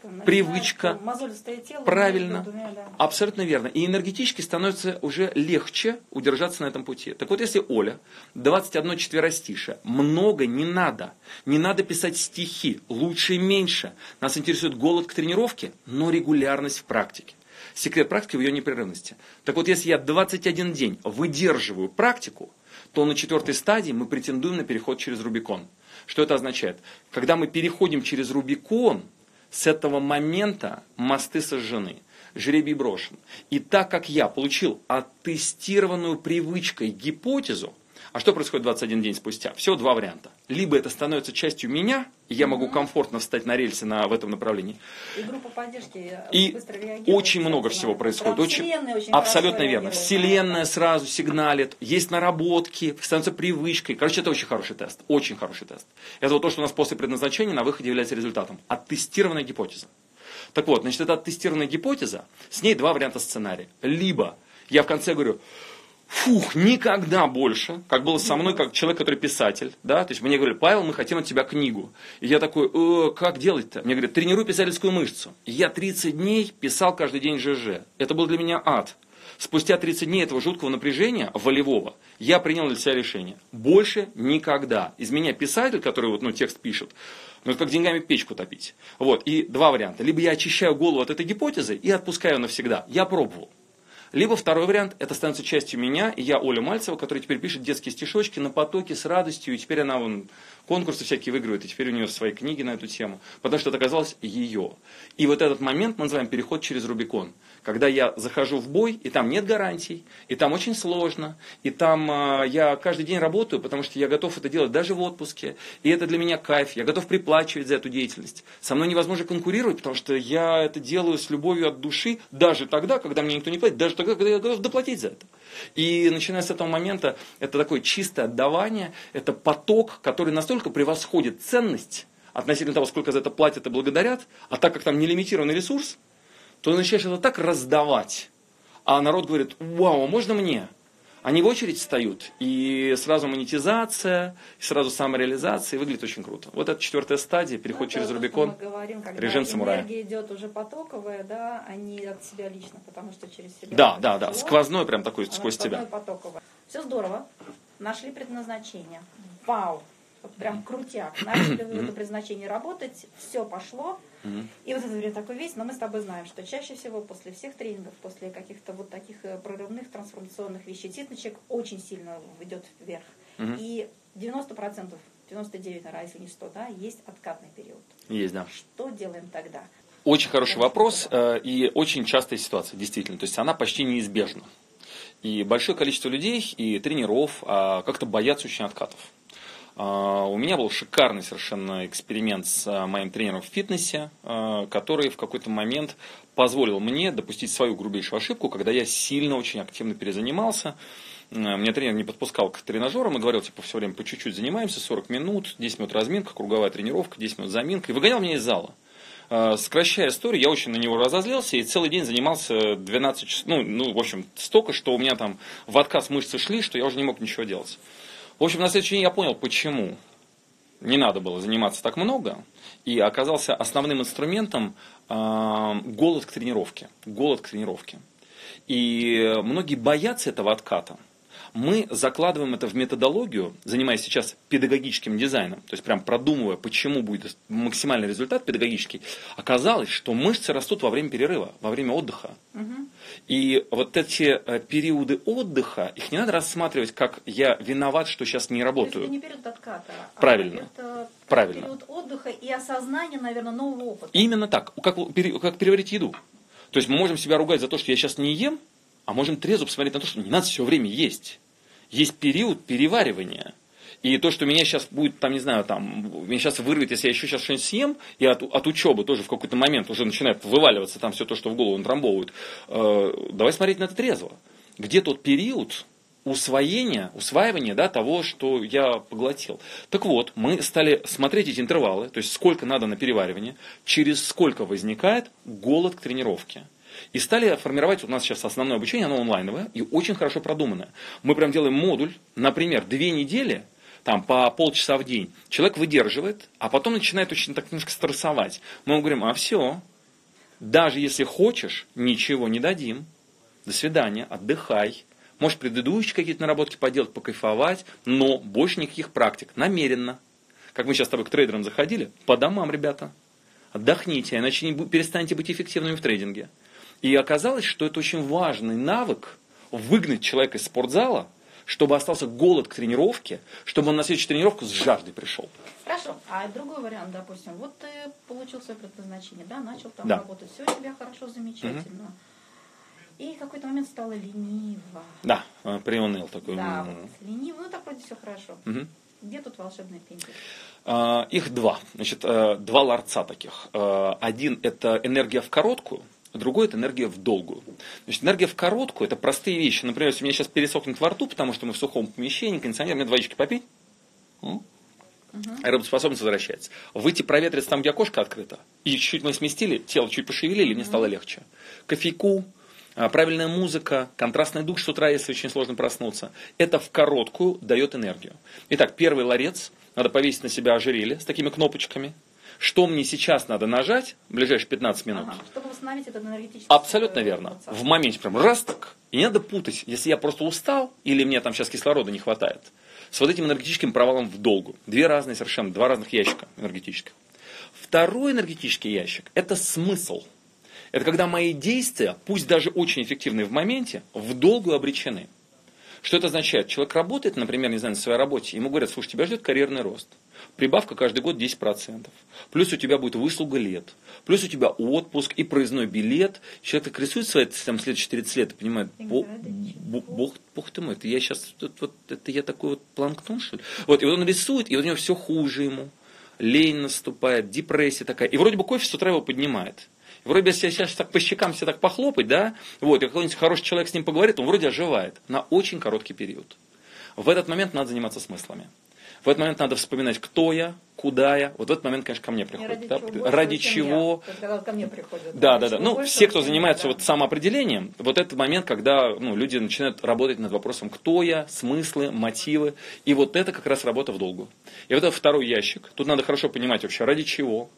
[0.00, 0.96] Там Привычка.
[1.02, 1.82] Мозолистое тело.
[1.82, 2.44] Правильно.
[2.44, 2.88] двумя, да.
[2.98, 3.66] Абсолютно верно.
[3.66, 7.14] И энергетически становится уже легче удержаться на этом пути.
[7.14, 7.98] Так вот, если Оля,
[8.36, 11.14] 21 четверостише, много не надо.
[11.46, 13.92] Не надо писать стихи, лучше и меньше.
[14.20, 17.34] Нас интересует голод к тренировке, но регулярность в практике.
[17.74, 19.16] Секрет практики в ее непрерывности.
[19.44, 22.52] Так вот, если я 21 день выдерживаю практику,
[22.92, 25.68] то на четвертой стадии мы претендуем на переход через Рубикон.
[26.06, 26.80] Что это означает?
[27.10, 29.04] Когда мы переходим через Рубикон,
[29.50, 31.96] с этого момента мосты сожжены,
[32.34, 33.16] жребий брошен.
[33.50, 37.74] И так как я получил оттестированную привычкой гипотезу,
[38.12, 39.52] а что происходит 21 день спустя?
[39.54, 40.30] Всего два варианта.
[40.48, 44.30] Либо это становится частью меня, и я могу комфортно встать на рельсы на, в этом
[44.30, 44.76] направлении.
[45.16, 47.08] И группа поддержки э, И быстро реагирует.
[47.08, 48.36] очень много всего происходит.
[48.36, 49.90] Прям Очень, очень абсолютно верно.
[49.90, 53.94] Вселенная сразу сигналит, есть наработки, становится привычкой.
[53.94, 55.00] Короче, это очень хороший тест.
[55.08, 55.86] Очень хороший тест.
[56.20, 58.58] Это вот то, что у нас после предназначения на выходе является результатом.
[58.68, 59.86] Оттестированная гипотеза.
[60.52, 63.68] Так вот, значит, это оттестированная гипотеза, с ней два варианта сценария.
[63.82, 64.36] Либо
[64.68, 65.40] я в конце говорю,
[66.10, 70.36] фух, никогда больше, как было со мной, как человек, который писатель, да, то есть мне
[70.36, 71.92] говорили, Павел, мы хотим от тебя книгу.
[72.18, 73.82] И я такой, «Э, как делать-то?
[73.82, 75.32] Мне говорят, тренируй писательскую мышцу.
[75.44, 77.82] И я 30 дней писал каждый день ЖЖ.
[77.96, 78.96] Это был для меня ад.
[79.38, 83.38] Спустя 30 дней этого жуткого напряжения, волевого, я принял для себя решение.
[83.52, 84.94] Больше никогда.
[84.98, 86.90] Из меня писатель, который вот, ну, текст пишет,
[87.44, 88.74] ну, это как деньгами печку топить.
[88.98, 90.02] Вот, и два варианта.
[90.02, 92.84] Либо я очищаю голову от этой гипотезы и отпускаю навсегда.
[92.88, 93.48] Я пробовал.
[94.12, 97.92] Либо второй вариант, это становится частью меня, и я Оля Мальцева, которая теперь пишет детские
[97.92, 100.28] стишочки на потоке с радостью, и теперь она вон,
[100.66, 103.78] конкурсы всякие выигрывает, и теперь у нее свои книги на эту тему, потому что это
[103.78, 104.72] оказалось ее.
[105.16, 107.32] И вот этот момент мы называем переход через Рубикон.
[107.62, 112.10] Когда я захожу в бой, и там нет гарантий, и там очень сложно, и там
[112.10, 115.90] а, я каждый день работаю, потому что я готов это делать даже в отпуске, и
[115.90, 118.44] это для меня кайф, я готов приплачивать за эту деятельность.
[118.60, 122.98] Со мной невозможно конкурировать, потому что я это делаю с любовью от души, даже тогда,
[122.98, 125.26] когда мне никто не платит, даже тогда, когда я готов доплатить за это.
[125.74, 132.06] И начиная с этого момента, это такое чистое отдавание, это поток, который настолько превосходит ценность
[132.32, 135.98] относительно того, сколько за это платят и благодарят, а так как там нелимитированный ресурс,
[136.60, 138.30] то начинаешь это так раздавать.
[138.84, 140.68] А народ говорит, вау, а можно мне?
[141.22, 146.48] Они в очередь встают, и сразу монетизация, и сразу самореализация, и выглядит очень круто.
[146.54, 148.54] Вот это четвертая стадия, переход Ну, через Рубикон.
[148.58, 149.80] говорим, когда режим самурая.
[149.80, 153.76] энергия идет уже потоковая, да, а не от себя лично, потому что через себя.
[153.76, 155.80] Да, да, да, сквозной прям такой Она сквозь тебя.
[155.90, 156.42] потоковая.
[156.68, 157.26] Все здорово.
[157.78, 159.02] Нашли предназначение.
[159.46, 159.82] Вау.
[160.38, 161.14] Прям крутяк.
[161.22, 163.98] Начали в это предназначение работать, все пошло.
[164.22, 167.32] И вот это говорит такой весь, но мы с тобой знаем, что чаще всего после
[167.32, 173.04] всех тренингов, после каких-то вот таких э, прорывных трансформационных вещей, человек очень сильно идет вверх.
[173.38, 174.94] И 90%,
[175.30, 177.80] 99, наверное, если не 100, да, есть откатный период.
[178.08, 178.46] Есть, да.
[178.50, 179.64] Что делаем тогда?
[180.04, 183.18] Очень хороший вопрос э, и очень частая ситуация, действительно.
[183.18, 184.42] То есть она почти неизбежна.
[185.22, 188.98] И большое количество людей и тренеров а, как-то боятся очень откатов.
[189.76, 195.08] А, У меня был шикарный совершенно эксперимент с а, моим тренером в фитнесе, а, который
[195.08, 195.96] в какой-то момент
[196.34, 200.76] позволил мне допустить свою грубейшую ошибку, когда я сильно очень активно перезанимался.
[201.30, 205.10] Меня тренер не подпускал к тренажерам и говорил, типа, все время по чуть-чуть занимаемся, 40
[205.10, 207.92] минут, 10 минут разминка, круговая тренировка, 10 минут заминка.
[207.92, 208.74] И выгонял меня из зала.
[209.28, 213.46] Сокращая историю, я очень на него разозлился и целый день занимался 12 часов.
[213.46, 216.84] Ну, ну, в общем, столько, что у меня там в отказ мышцы шли, что я
[216.84, 217.78] уже не мог ничего делать.
[218.40, 219.98] В общем, на следующий день я понял, почему
[220.80, 222.42] не надо было заниматься так много.
[222.86, 224.74] И оказался основным инструментом
[225.10, 226.88] э, голод к тренировке.
[227.04, 227.98] Голод к тренировке.
[228.66, 230.96] И многие боятся этого отката.
[231.52, 237.36] Мы закладываем это в методологию, занимаясь сейчас педагогическим дизайном, то есть прям продумывая, почему будет
[237.48, 239.02] максимальный результат педагогический,
[239.36, 242.30] оказалось, что мышцы растут во время перерыва, во время отдыха.
[243.30, 248.50] И вот эти э, периоды отдыха, их не надо рассматривать как я виноват, что сейчас
[248.50, 249.04] не работаю.
[249.04, 249.84] это не период отката,
[250.16, 250.62] Правильно.
[250.62, 251.62] а это Правильно.
[251.62, 254.10] период отдыха и осознания, наверное, нового опыта.
[254.14, 256.12] Именно так, как, как переварить еду.
[256.72, 258.58] То есть мы можем себя ругать за то, что я сейчас не ем,
[259.04, 261.38] а можем трезво посмотреть на то, что не надо все время есть.
[261.88, 263.54] Есть период переваривания.
[264.02, 267.12] И то, что меня сейчас будет, там, не знаю, там, меня сейчас вырвет, если я
[267.12, 270.98] еще сейчас что-нибудь съем, и от, от учебы тоже в какой-то момент уже начинает вываливаться
[270.98, 272.32] там все то, что в голову натрамбовывают,
[272.68, 274.32] э, давай смотреть на это трезво.
[274.78, 275.84] Где тот период
[276.24, 279.60] усвоения, усваивания да, того, что я поглотил.
[279.88, 284.64] Так вот, мы стали смотреть эти интервалы, то есть сколько надо на переваривание, через сколько
[284.64, 286.64] возникает голод к тренировке.
[287.12, 290.88] И стали формировать, у нас сейчас основное обучение, оно онлайновое и очень хорошо продуманное.
[291.22, 293.62] Мы прям делаем модуль, например, две недели,
[294.04, 295.32] там по полчаса в день.
[295.48, 298.60] Человек выдерживает, а потом начинает очень так немножко стрессовать.
[298.84, 299.80] Мы ему говорим, а все,
[300.60, 303.06] даже если хочешь, ничего не дадим.
[303.66, 305.04] До свидания, отдыхай.
[305.38, 309.50] Можешь предыдущие какие-то наработки поделать, покайфовать, но больше никаких практик.
[309.56, 310.18] Намеренно.
[310.74, 313.12] Как мы сейчас с тобой к трейдерам заходили, по домам, ребята.
[313.72, 316.48] Отдохните, иначе не перестанете быть эффективными в трейдинге.
[317.02, 319.38] И оказалось, что это очень важный навык
[319.70, 321.28] выгнать человека из спортзала,
[321.70, 325.48] чтобы остался голод к тренировке, чтобы он на следующую тренировку с жаждой пришел.
[325.84, 326.16] Хорошо.
[326.28, 327.86] А другой вариант, допустим, вот ты
[328.26, 330.16] получил свое предназначение, да, начал там Да.
[330.16, 332.12] работать, все у тебя хорошо, замечательно.
[333.18, 335.02] И в какой-то момент стало лениво.
[335.22, 336.56] Да, э, приуныл такой.
[336.56, 338.56] Да, вот лениво, ну так вроде все хорошо.
[338.64, 338.88] Мгм.
[339.22, 340.26] Где тут волшебный пендель?
[340.84, 341.78] А, Их два.
[341.94, 343.68] Значит, э, два ларца таких.
[343.74, 346.02] Э, Один– это энергия в короткую,
[346.32, 347.62] другой– это энергия в долгую.
[348.04, 349.84] Значит, энергия в короткую– это простые вещи.
[349.84, 352.96] Например, если у меня сейчас пересохнет во рту, потому что мы в сухом помещении, кондиционер,
[352.96, 353.62] мне двоечки попить,
[354.42, 354.62] м?
[355.62, 356.70] работоспособность возвращается.
[356.94, 361.06] Выйти проветриться там, где окошко открыто, и чуть мы сместили, тело чуть пошевелили, мне стало
[361.06, 361.42] легче.
[361.86, 362.44] Кофейку,
[362.96, 366.32] а, правильная музыка, контрастный душ с утра, если очень сложно проснуться.
[366.58, 368.34] Это в короткую дает энергию.
[368.70, 369.72] Итак, первый ларец.
[369.96, 372.14] Надо повесить на себя ожерелье с такими кнопочками.
[372.60, 375.24] Что мне сейчас надо нажать в ближайшие 15 минут?
[375.28, 376.66] Ага, чтобы восстановить этот энергетический...
[376.68, 377.52] Абсолютно верно.
[377.52, 377.82] процесс.
[377.82, 378.96] В моменте прям раз так.
[379.12, 382.60] И не надо путать, если я просто устал или мне там сейчас кислорода не хватает.
[383.10, 384.76] С вот этим энергетическим провалом в долгу.
[384.86, 387.14] Две разные совершенно, два разных ящика энергетических.
[387.72, 390.22] Второй энергетический ящик– это смысл.
[390.92, 395.28] Это когда мои действия, пусть даже очень эффективные в моменте, в долгу обречены.
[396.02, 396.68] Что это означает?
[396.68, 400.08] Человек работает, например, не знаю, на своей работе, ему говорят, слушай, тебя ждет карьерный рост.
[400.60, 402.06] Прибавка каждый год 10%.
[402.50, 403.94] Плюс у тебя будет выслуга лет.
[404.26, 406.42] Плюс у тебя отпуск и проездной билет.
[406.60, 410.96] Человек так рисует свои там, следующие 30 лет и понимает, бог, бог, бог, ты мой,
[410.96, 413.62] это я сейчас, вот, вот, это я такой вот планктон, что ли?
[413.86, 415.88] Вот, и вот он рисует, и вот у него все хуже ему.
[416.38, 418.28] Лень наступает, депрессия такая.
[418.28, 419.88] И вроде бы кофе с утра его поднимает.
[420.26, 423.34] И вроде бы если сейчас так по щекам все так похлопать, да, вот, и какой-нибудь
[423.34, 426.58] хороший человек с ним поговорит, он вроде оживает на очень короткий период.
[427.16, 428.68] В этот момент надо заниматься смыслами.
[429.22, 431.52] В этот момент надо вспоминать, кто я, куда я.
[431.58, 432.70] Вот в этот момент, конечно, ко мне приходит.
[432.70, 434.22] ради да, чего ради чего.
[434.42, 434.58] я.
[434.58, 435.38] Ко мне приходят.
[435.38, 435.78] Да, да, да.
[435.78, 436.90] Ну, все, кто занимается да.
[436.90, 442.10] вот самоопределением, вот этот момент, когда ну, люди начинают работать над вопросом, кто я, смыслы,
[442.10, 442.74] мотивы.
[443.04, 444.48] И вот это как раз работа в долгу.
[444.88, 445.90] И вот это второй ящик.
[445.94, 447.70] Тут надо хорошо понимать вообще, ради чего.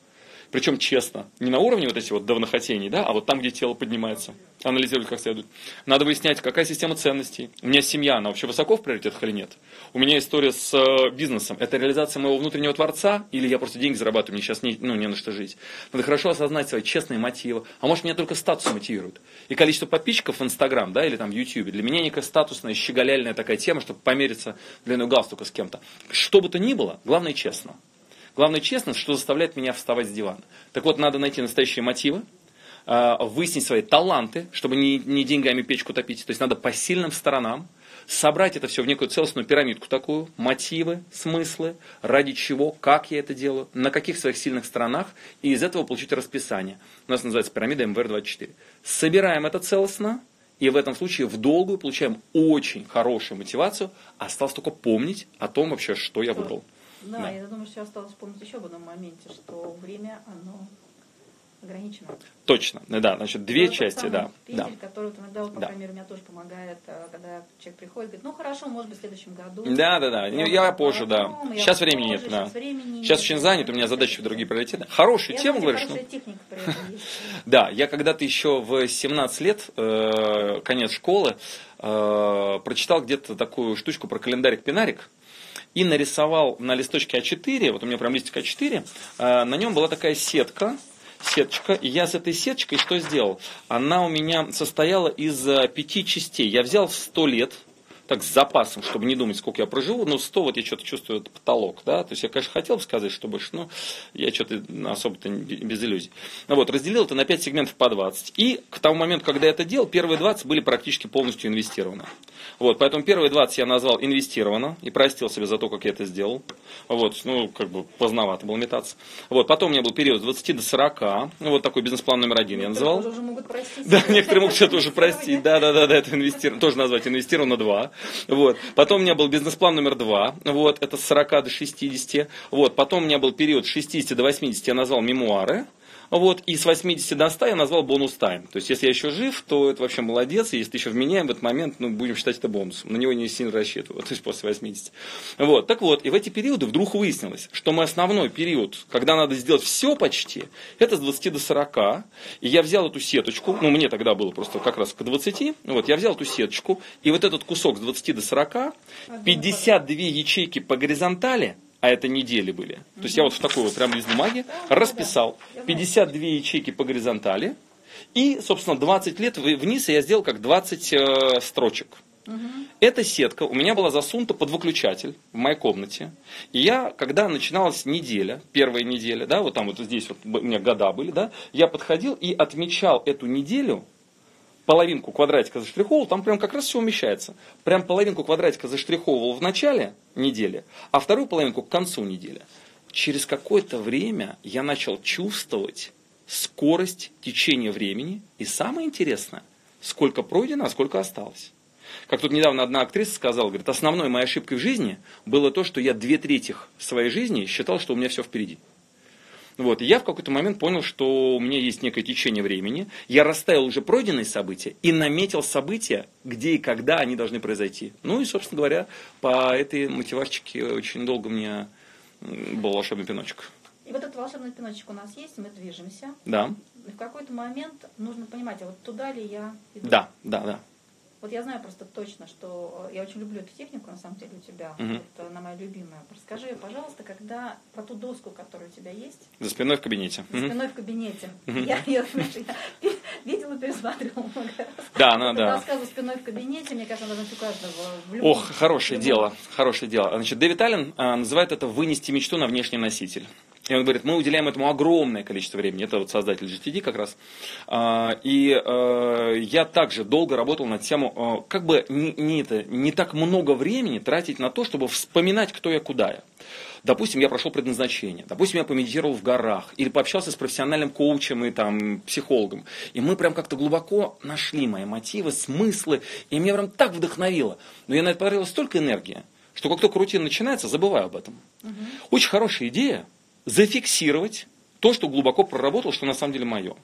[0.52, 1.26] Причем честно.
[1.40, 4.34] Не на уровне вот этих вот давнохотений, да, а вот там, где тело поднимается.
[4.62, 5.46] Анализировать как следует.
[5.86, 7.50] Надо выяснять, какая система ценностей.
[7.62, 9.52] У меня семья, она вообще высоко в приоритетах или нет?
[9.94, 11.56] У меня история с э, бизнесом.
[11.58, 13.26] Это реализация моего внутреннего творца?
[13.32, 15.56] Или я просто деньги зарабатываю, мне сейчас не, ну, не на что жить?
[15.90, 17.64] Надо хорошо осознать свои честные мотивы.
[17.80, 19.22] А может, меня только статус мотивирует?
[19.48, 21.72] И количество подписчиков в Инстаграм, да, или там в Ютьюбе.
[21.72, 25.80] Для меня некая статусная, щеголяльная такая тема, чтобы помериться длиной галстука с кем-то.
[26.10, 27.74] Что бы то ни было, главное честно.
[28.34, 30.40] Главное честно, что заставляет меня вставать с дивана.
[30.72, 32.22] Так вот, надо найти настоящие мотивы,
[32.86, 36.24] а, выяснить свои таланты, чтобы не, не деньгами печку топить.
[36.24, 37.68] То есть надо по сильным сторонам
[38.06, 43.34] собрать это все в некую целостную пирамидку такую, мотивы, смыслы, ради чего, как я это
[43.34, 45.08] делаю, на каких своих сильных сторонах,
[45.42, 46.78] и из этого получить расписание.
[47.06, 48.50] У нас называется пирамида МВР-24.
[48.82, 50.20] Собираем это целостно,
[50.58, 55.70] и в этом случае в долгую получаем очень хорошую мотивацию, осталось только помнить о том
[55.70, 56.64] вообще, что я выбрал.
[57.04, 57.30] Да, Да.
[57.30, 60.58] я думаю, что осталось вспомнить еще об одном моменте, что время, оно
[61.62, 62.08] ограничено.
[62.44, 64.08] Точно, да, значит, две Вот тот части, да.
[64.08, 64.30] да.
[64.46, 65.66] Пендель, который иногда, вот, по Да.
[65.66, 69.00] крайней мере, мне тоже помогает, э, когда человек приходит, говорит, ну хорошо, может быть, в
[69.00, 69.62] следующем году.
[69.64, 70.26] Да, да, да.
[70.26, 71.38] Я Я вот позже, да.
[71.52, 72.40] я Сейчас времени позже, нет, да.
[72.46, 73.30] Сейчас времени Сейчас нет.
[73.30, 74.86] очень занят, у меня задачи в другие приоритеты.
[74.88, 75.88] Хорошую Я тему, говоришь, ну.
[75.90, 77.04] хорошая техника при этом есть.
[77.46, 81.36] Да, я когда-то еще в 17 лет, э, конец школы,
[81.78, 85.08] э, прочитал где-то такую штучку про календарик-пинарик
[85.74, 88.84] и нарисовал на листочке А4, вот у меня прям листик А4,
[89.18, 90.76] э, на нем была такая сетка,
[91.22, 93.40] сеточка, и я с этой сеточкой что сделал?
[93.68, 96.48] Она у меня состояла из э, пяти частей.
[96.48, 97.54] Я взял 100 лет,
[98.06, 101.20] так с запасом, чтобы не думать, сколько я проживу, но 100 вот я что-то чувствую,
[101.20, 103.68] это потолок, да, то есть я, конечно, хотел бы сказать, что больше, но
[104.14, 106.10] я что-то особо-то без иллюзий.
[106.48, 109.52] Ну вот, разделил это на 5 сегментов по 20, и к тому моменту, когда я
[109.52, 112.04] это делал, первые 20 были практически полностью инвестированы.
[112.58, 116.04] Вот, поэтому первые 20 я назвал инвестировано и простил себе за то, как я это
[116.04, 116.42] сделал.
[116.88, 118.96] Вот, ну, как бы поздновато было метаться.
[119.30, 121.00] Вот, потом у меня был период с 20 до 40,
[121.40, 122.98] ну, вот такой бизнес-план номер один я называл.
[122.98, 123.88] Уже могут простить.
[123.88, 125.42] Да, некоторые могут это уже простить.
[125.42, 127.91] Да, да, да, да, это инвестировано, тоже назвать инвестировано 2.
[128.28, 128.56] Вот.
[128.74, 130.36] Потом у меня был бизнес-план номер 2.
[130.44, 132.28] Вот, это с 40 до 60.
[132.50, 132.76] Вот.
[132.76, 135.66] Потом у меня был период с 60 до 80, я назвал мемуары.
[136.12, 138.46] Вот, и с 80 до 100 я назвал бонус тайм.
[138.46, 140.52] То есть, если я еще жив, то это вообще молодец.
[140.52, 142.92] Если ты еще вменяем в этот момент, ну, будем считать это бонусом.
[142.92, 144.92] На него не сильно рассчитываю, то есть после 80.
[145.38, 149.34] Вот, так вот, и в эти периоды вдруг выяснилось, что мой основной период, когда надо
[149.34, 150.44] сделать все почти,
[150.78, 151.76] это с 20 до 40.
[152.42, 155.54] И я взял эту сеточку, ну, мне тогда было просто как раз к 20.
[155.64, 158.74] Вот, я взял эту сеточку, и вот этот кусок с 20 до 40,
[159.24, 162.76] 52 ячейки по горизонтали, а это недели были.
[162.94, 167.56] То есть я вот в такой вот прям лист бумаги расписал 52 ячейки по горизонтали,
[168.14, 171.98] и, собственно, 20 лет вниз я сделал как 20 э, строчек.
[172.28, 172.36] Угу.
[172.78, 176.12] Эта сетка у меня была засунута под выключатель в моей комнате.
[176.52, 180.60] И я, когда начиналась неделя, первая неделя, да, вот там вот здесь вот у меня
[180.60, 183.84] года были, да, я подходил и отмечал эту неделю
[184.66, 187.34] половинку квадратика заштриховал, там прям как раз все умещается.
[187.64, 192.42] Прям половинку квадратика заштриховывал в начале недели, а вторую половинку к концу недели.
[192.90, 195.92] Через какое-то время я начал чувствовать
[196.26, 199.42] скорость течения времени и самое интересное,
[199.80, 201.52] сколько пройдено, а сколько осталось.
[202.06, 205.80] Как тут недавно одна актриса сказала, говорит, основной моей ошибкой в жизни было то, что
[205.80, 208.58] я две трети своей жизни считал, что у меня все впереди.
[209.62, 212.88] Вот, и я в какой-то момент понял, что у меня есть некое течение времени.
[213.06, 217.92] Я расставил уже пройденные события и наметил события, где и когда они должны произойти.
[218.02, 218.86] Ну и, собственно говоря,
[219.20, 221.68] по этой мотивашечке очень долго у меня
[222.20, 223.50] был волшебный пиночек.
[223.86, 226.14] И вот этот волшебный пиночек у нас есть, мы движемся.
[226.24, 226.54] Да.
[226.86, 229.88] И в какой-то момент нужно понимать, а вот туда ли я иду?
[229.88, 230.60] Да, да, да.
[231.22, 234.32] Вот я знаю просто точно, что э, я очень люблю эту технику, на самом деле,
[234.36, 234.74] у тебя.
[234.76, 234.94] Угу.
[234.94, 236.02] Это она моя любимая.
[236.10, 239.28] Расскажи, пожалуйста, когда про ту доску, которая у тебя есть.
[239.38, 240.24] За спиной в кабинете.
[240.32, 241.30] За спиной в кабинете.
[241.46, 242.04] Я, я, я
[243.24, 244.66] видела, пересматривала много раз.
[244.98, 245.56] Да, ну да.
[245.56, 247.72] Доска за спиной в кабинете, мне кажется, она у каждого.
[248.08, 250.10] В любом, Ох, хорошее дело, хорошее дело.
[250.16, 253.28] Значит, Дэвид Аллен а, называет это «вынести мечту на внешний носитель».
[253.72, 255.84] И он говорит, мы уделяем этому огромное количество времени.
[255.84, 257.16] Это вот создатель GTD как раз.
[257.66, 262.64] А, и э, я также долго работал над тему, э, как бы не, не, это,
[262.64, 266.22] не так много времени тратить на то, чтобы вспоминать, кто я, куда я.
[266.84, 271.50] Допустим, я прошел предназначение, допустим, я помедитировал в горах, или пообщался с профессиональным коучем и
[271.50, 272.66] там, психологом.
[272.92, 277.56] И мы прям как-то глубоко нашли мои мотивы, смыслы, и меня прям так вдохновило.
[277.86, 279.22] Но я на это потратил столько энергии,
[279.54, 281.40] что как только рутина начинается, забываю об этом.
[281.62, 281.74] Угу.
[282.10, 283.06] Очень хорошая идея,
[283.44, 284.46] зафиксировать
[284.80, 286.74] то, что глубоко проработал, что на самом деле мое.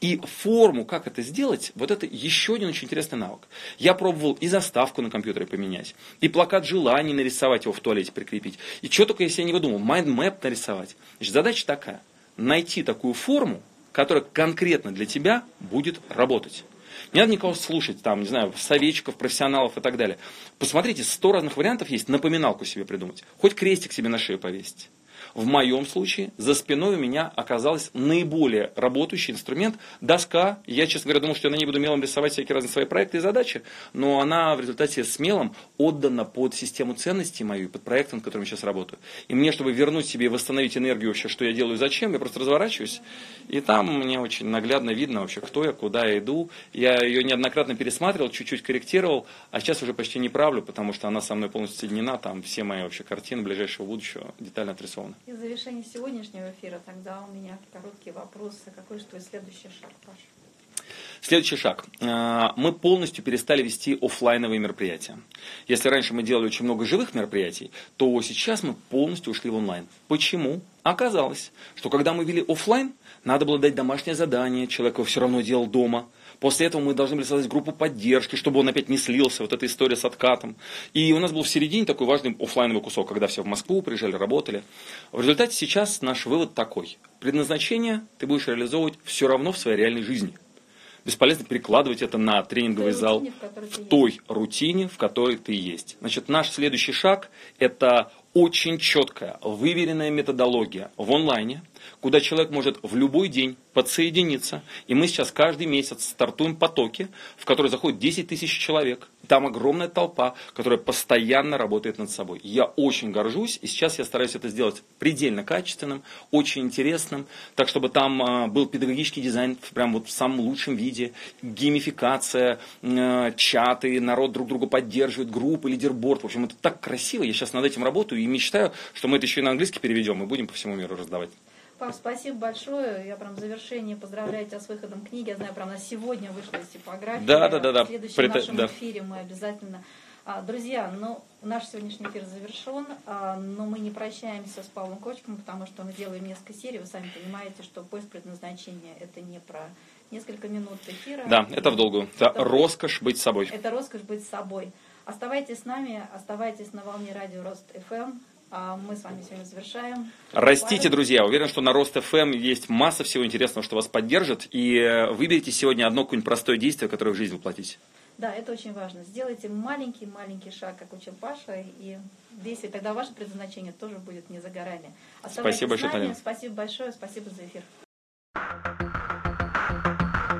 [0.00, 3.40] И форму, как это сделать, вот это еще один очень интересный навык.
[3.78, 8.58] Я пробовал и заставку на компьютере поменять, и плакат желаний нарисовать его в туалете прикрепить,
[8.82, 10.96] и что только я себе не выдумал, mind map нарисовать.
[11.18, 12.02] Значит, задача такая,
[12.36, 16.64] найти такую форму, которая конкретно для тебя будет работать.
[17.12, 20.18] Не надо никого слушать, там, не знаю, советчиков, профессионалов и так далее.
[20.58, 23.24] Посмотрите, сто разных вариантов есть, напоминалку себе придумать.
[23.38, 24.88] Хоть крестик себе на шею повесить.
[25.34, 30.58] В моем случае за спиной у меня оказался наиболее работающий инструмент доска.
[30.66, 33.18] Я, честно говоря, думал, что я на ней буду мелом рисовать всякие разные свои проекты
[33.18, 33.62] и задачи,
[33.92, 35.18] но она в результате с
[35.78, 38.98] отдана под систему ценностей мою, под проект, над которым я сейчас работаю.
[39.28, 42.40] И мне, чтобы вернуть себе и восстановить энергию вообще, что я делаю, зачем, я просто
[42.40, 43.00] разворачиваюсь,
[43.48, 46.50] и там мне очень наглядно видно вообще, кто я, куда я иду.
[46.72, 51.20] Я ее неоднократно пересматривал, чуть-чуть корректировал, а сейчас уже почти не правлю, потому что она
[51.20, 55.14] со мной полностью соединена, там все мои вообще картины ближайшего будущего детально отрисованы.
[55.26, 58.62] И в завершении сегодняшнего эфира тогда у меня короткий вопрос.
[58.74, 60.18] Какой же твой следующий шаг, Паша?
[61.20, 61.84] Следующий шаг.
[62.00, 65.18] А, мы полностью перестали вести офлайновые мероприятия.
[65.68, 69.86] Если раньше мы делали очень много живых мероприятий, то сейчас мы полностью ушли в онлайн.
[70.08, 70.62] Почему?
[70.82, 75.42] Оказалось, что когда мы вели офлайн, надо было дать домашнее задание, человек его все равно
[75.42, 76.08] делал дома–
[76.40, 79.66] После этого мы должны были создать группу поддержки, чтобы он опять не слился, вот эта
[79.66, 80.56] история с откатом.
[80.94, 84.14] И у нас был в середине такой важный офлайновый кусок, когда все в Москву приезжали,
[84.14, 84.62] работали.
[85.12, 86.96] В результате сейчас наш вывод такой.
[87.20, 90.34] Предназначение ты будешь реализовывать все равно в своей реальной жизни.
[91.04, 95.52] Бесполезно перекладывать это на тренинговый той зал рутине, в, в той рутине, в которой ты
[95.52, 95.96] есть.
[96.00, 101.62] Значит, наш следующий шаг– это очень четкая, выверенная методология в онлайне,
[102.00, 104.62] куда человек может в любой день подсоединиться.
[104.88, 109.08] И мы сейчас каждый месяц стартуем потоки, в которые заходит 10 тысяч человек.
[109.28, 112.40] Там огромная толпа, которая постоянно работает над собой.
[112.42, 117.90] Я очень горжусь, и сейчас я стараюсь это сделать предельно качественным, очень интересным, так чтобы
[117.90, 121.12] там э, был педагогический дизайн прям вот в самом лучшем виде,
[121.42, 126.22] геймификация, э, чаты, народ друг друга поддерживает, группы, лидерборд.
[126.22, 129.26] В общем, это так красиво, я сейчас над этим работаю и мечтаю, что мы это
[129.26, 131.30] еще и на английский переведем и будем по всему миру раздавать.
[131.80, 133.06] Паш, спасибо большое.
[133.06, 135.30] Я прям в завершении поздравляю тебя с выходом книги.
[135.30, 137.24] Я знаю, прям на сегодня вышла из типографии.
[137.24, 137.84] Да, да, да, да.
[137.84, 138.34] В следующем Прит...
[138.34, 138.66] нашем да.
[138.66, 139.82] эфире мы обязательно
[140.26, 145.38] А, Друзья, ну, наш сегодняшний эфир завершен, а, но мы не прощаемся с Павлом Кочком,
[145.38, 146.78] потому что мы делаем несколько серий.
[146.80, 149.60] Вы сами понимаете, что поиск предназначения– это не про
[150.10, 151.24] несколько минут эфира.
[151.30, 152.02] Да, это в долгу.
[152.14, 153.46] Это Это- роскошь быть собой.
[153.46, 154.70] Это роскошь быть собой.
[155.06, 158.12] Оставайтесь с нами, оставайтесь на волне радио Рост ФМ.
[158.52, 160.10] А Мы с вами сегодня завершаем.
[160.32, 161.24] Растите, друзья.
[161.24, 164.48] Уверен, что на Рост ФМ есть масса всего интересного, что вас поддержит.
[164.50, 167.78] И э, выберите сегодня одно какое-нибудь простое действие, которое в жизнь воплотите.
[168.18, 169.04] Да, это очень важно.
[169.04, 171.96] Сделайте маленький-маленький шаг, как учил Паша, и
[172.32, 174.92] действие, тогда ваше предназначение тоже будет не за горами.
[175.22, 175.92] Оставайтесь Спасибо большое.
[175.92, 176.14] Таня.
[176.14, 178.89] Спасибо большое, спасибо за эфир.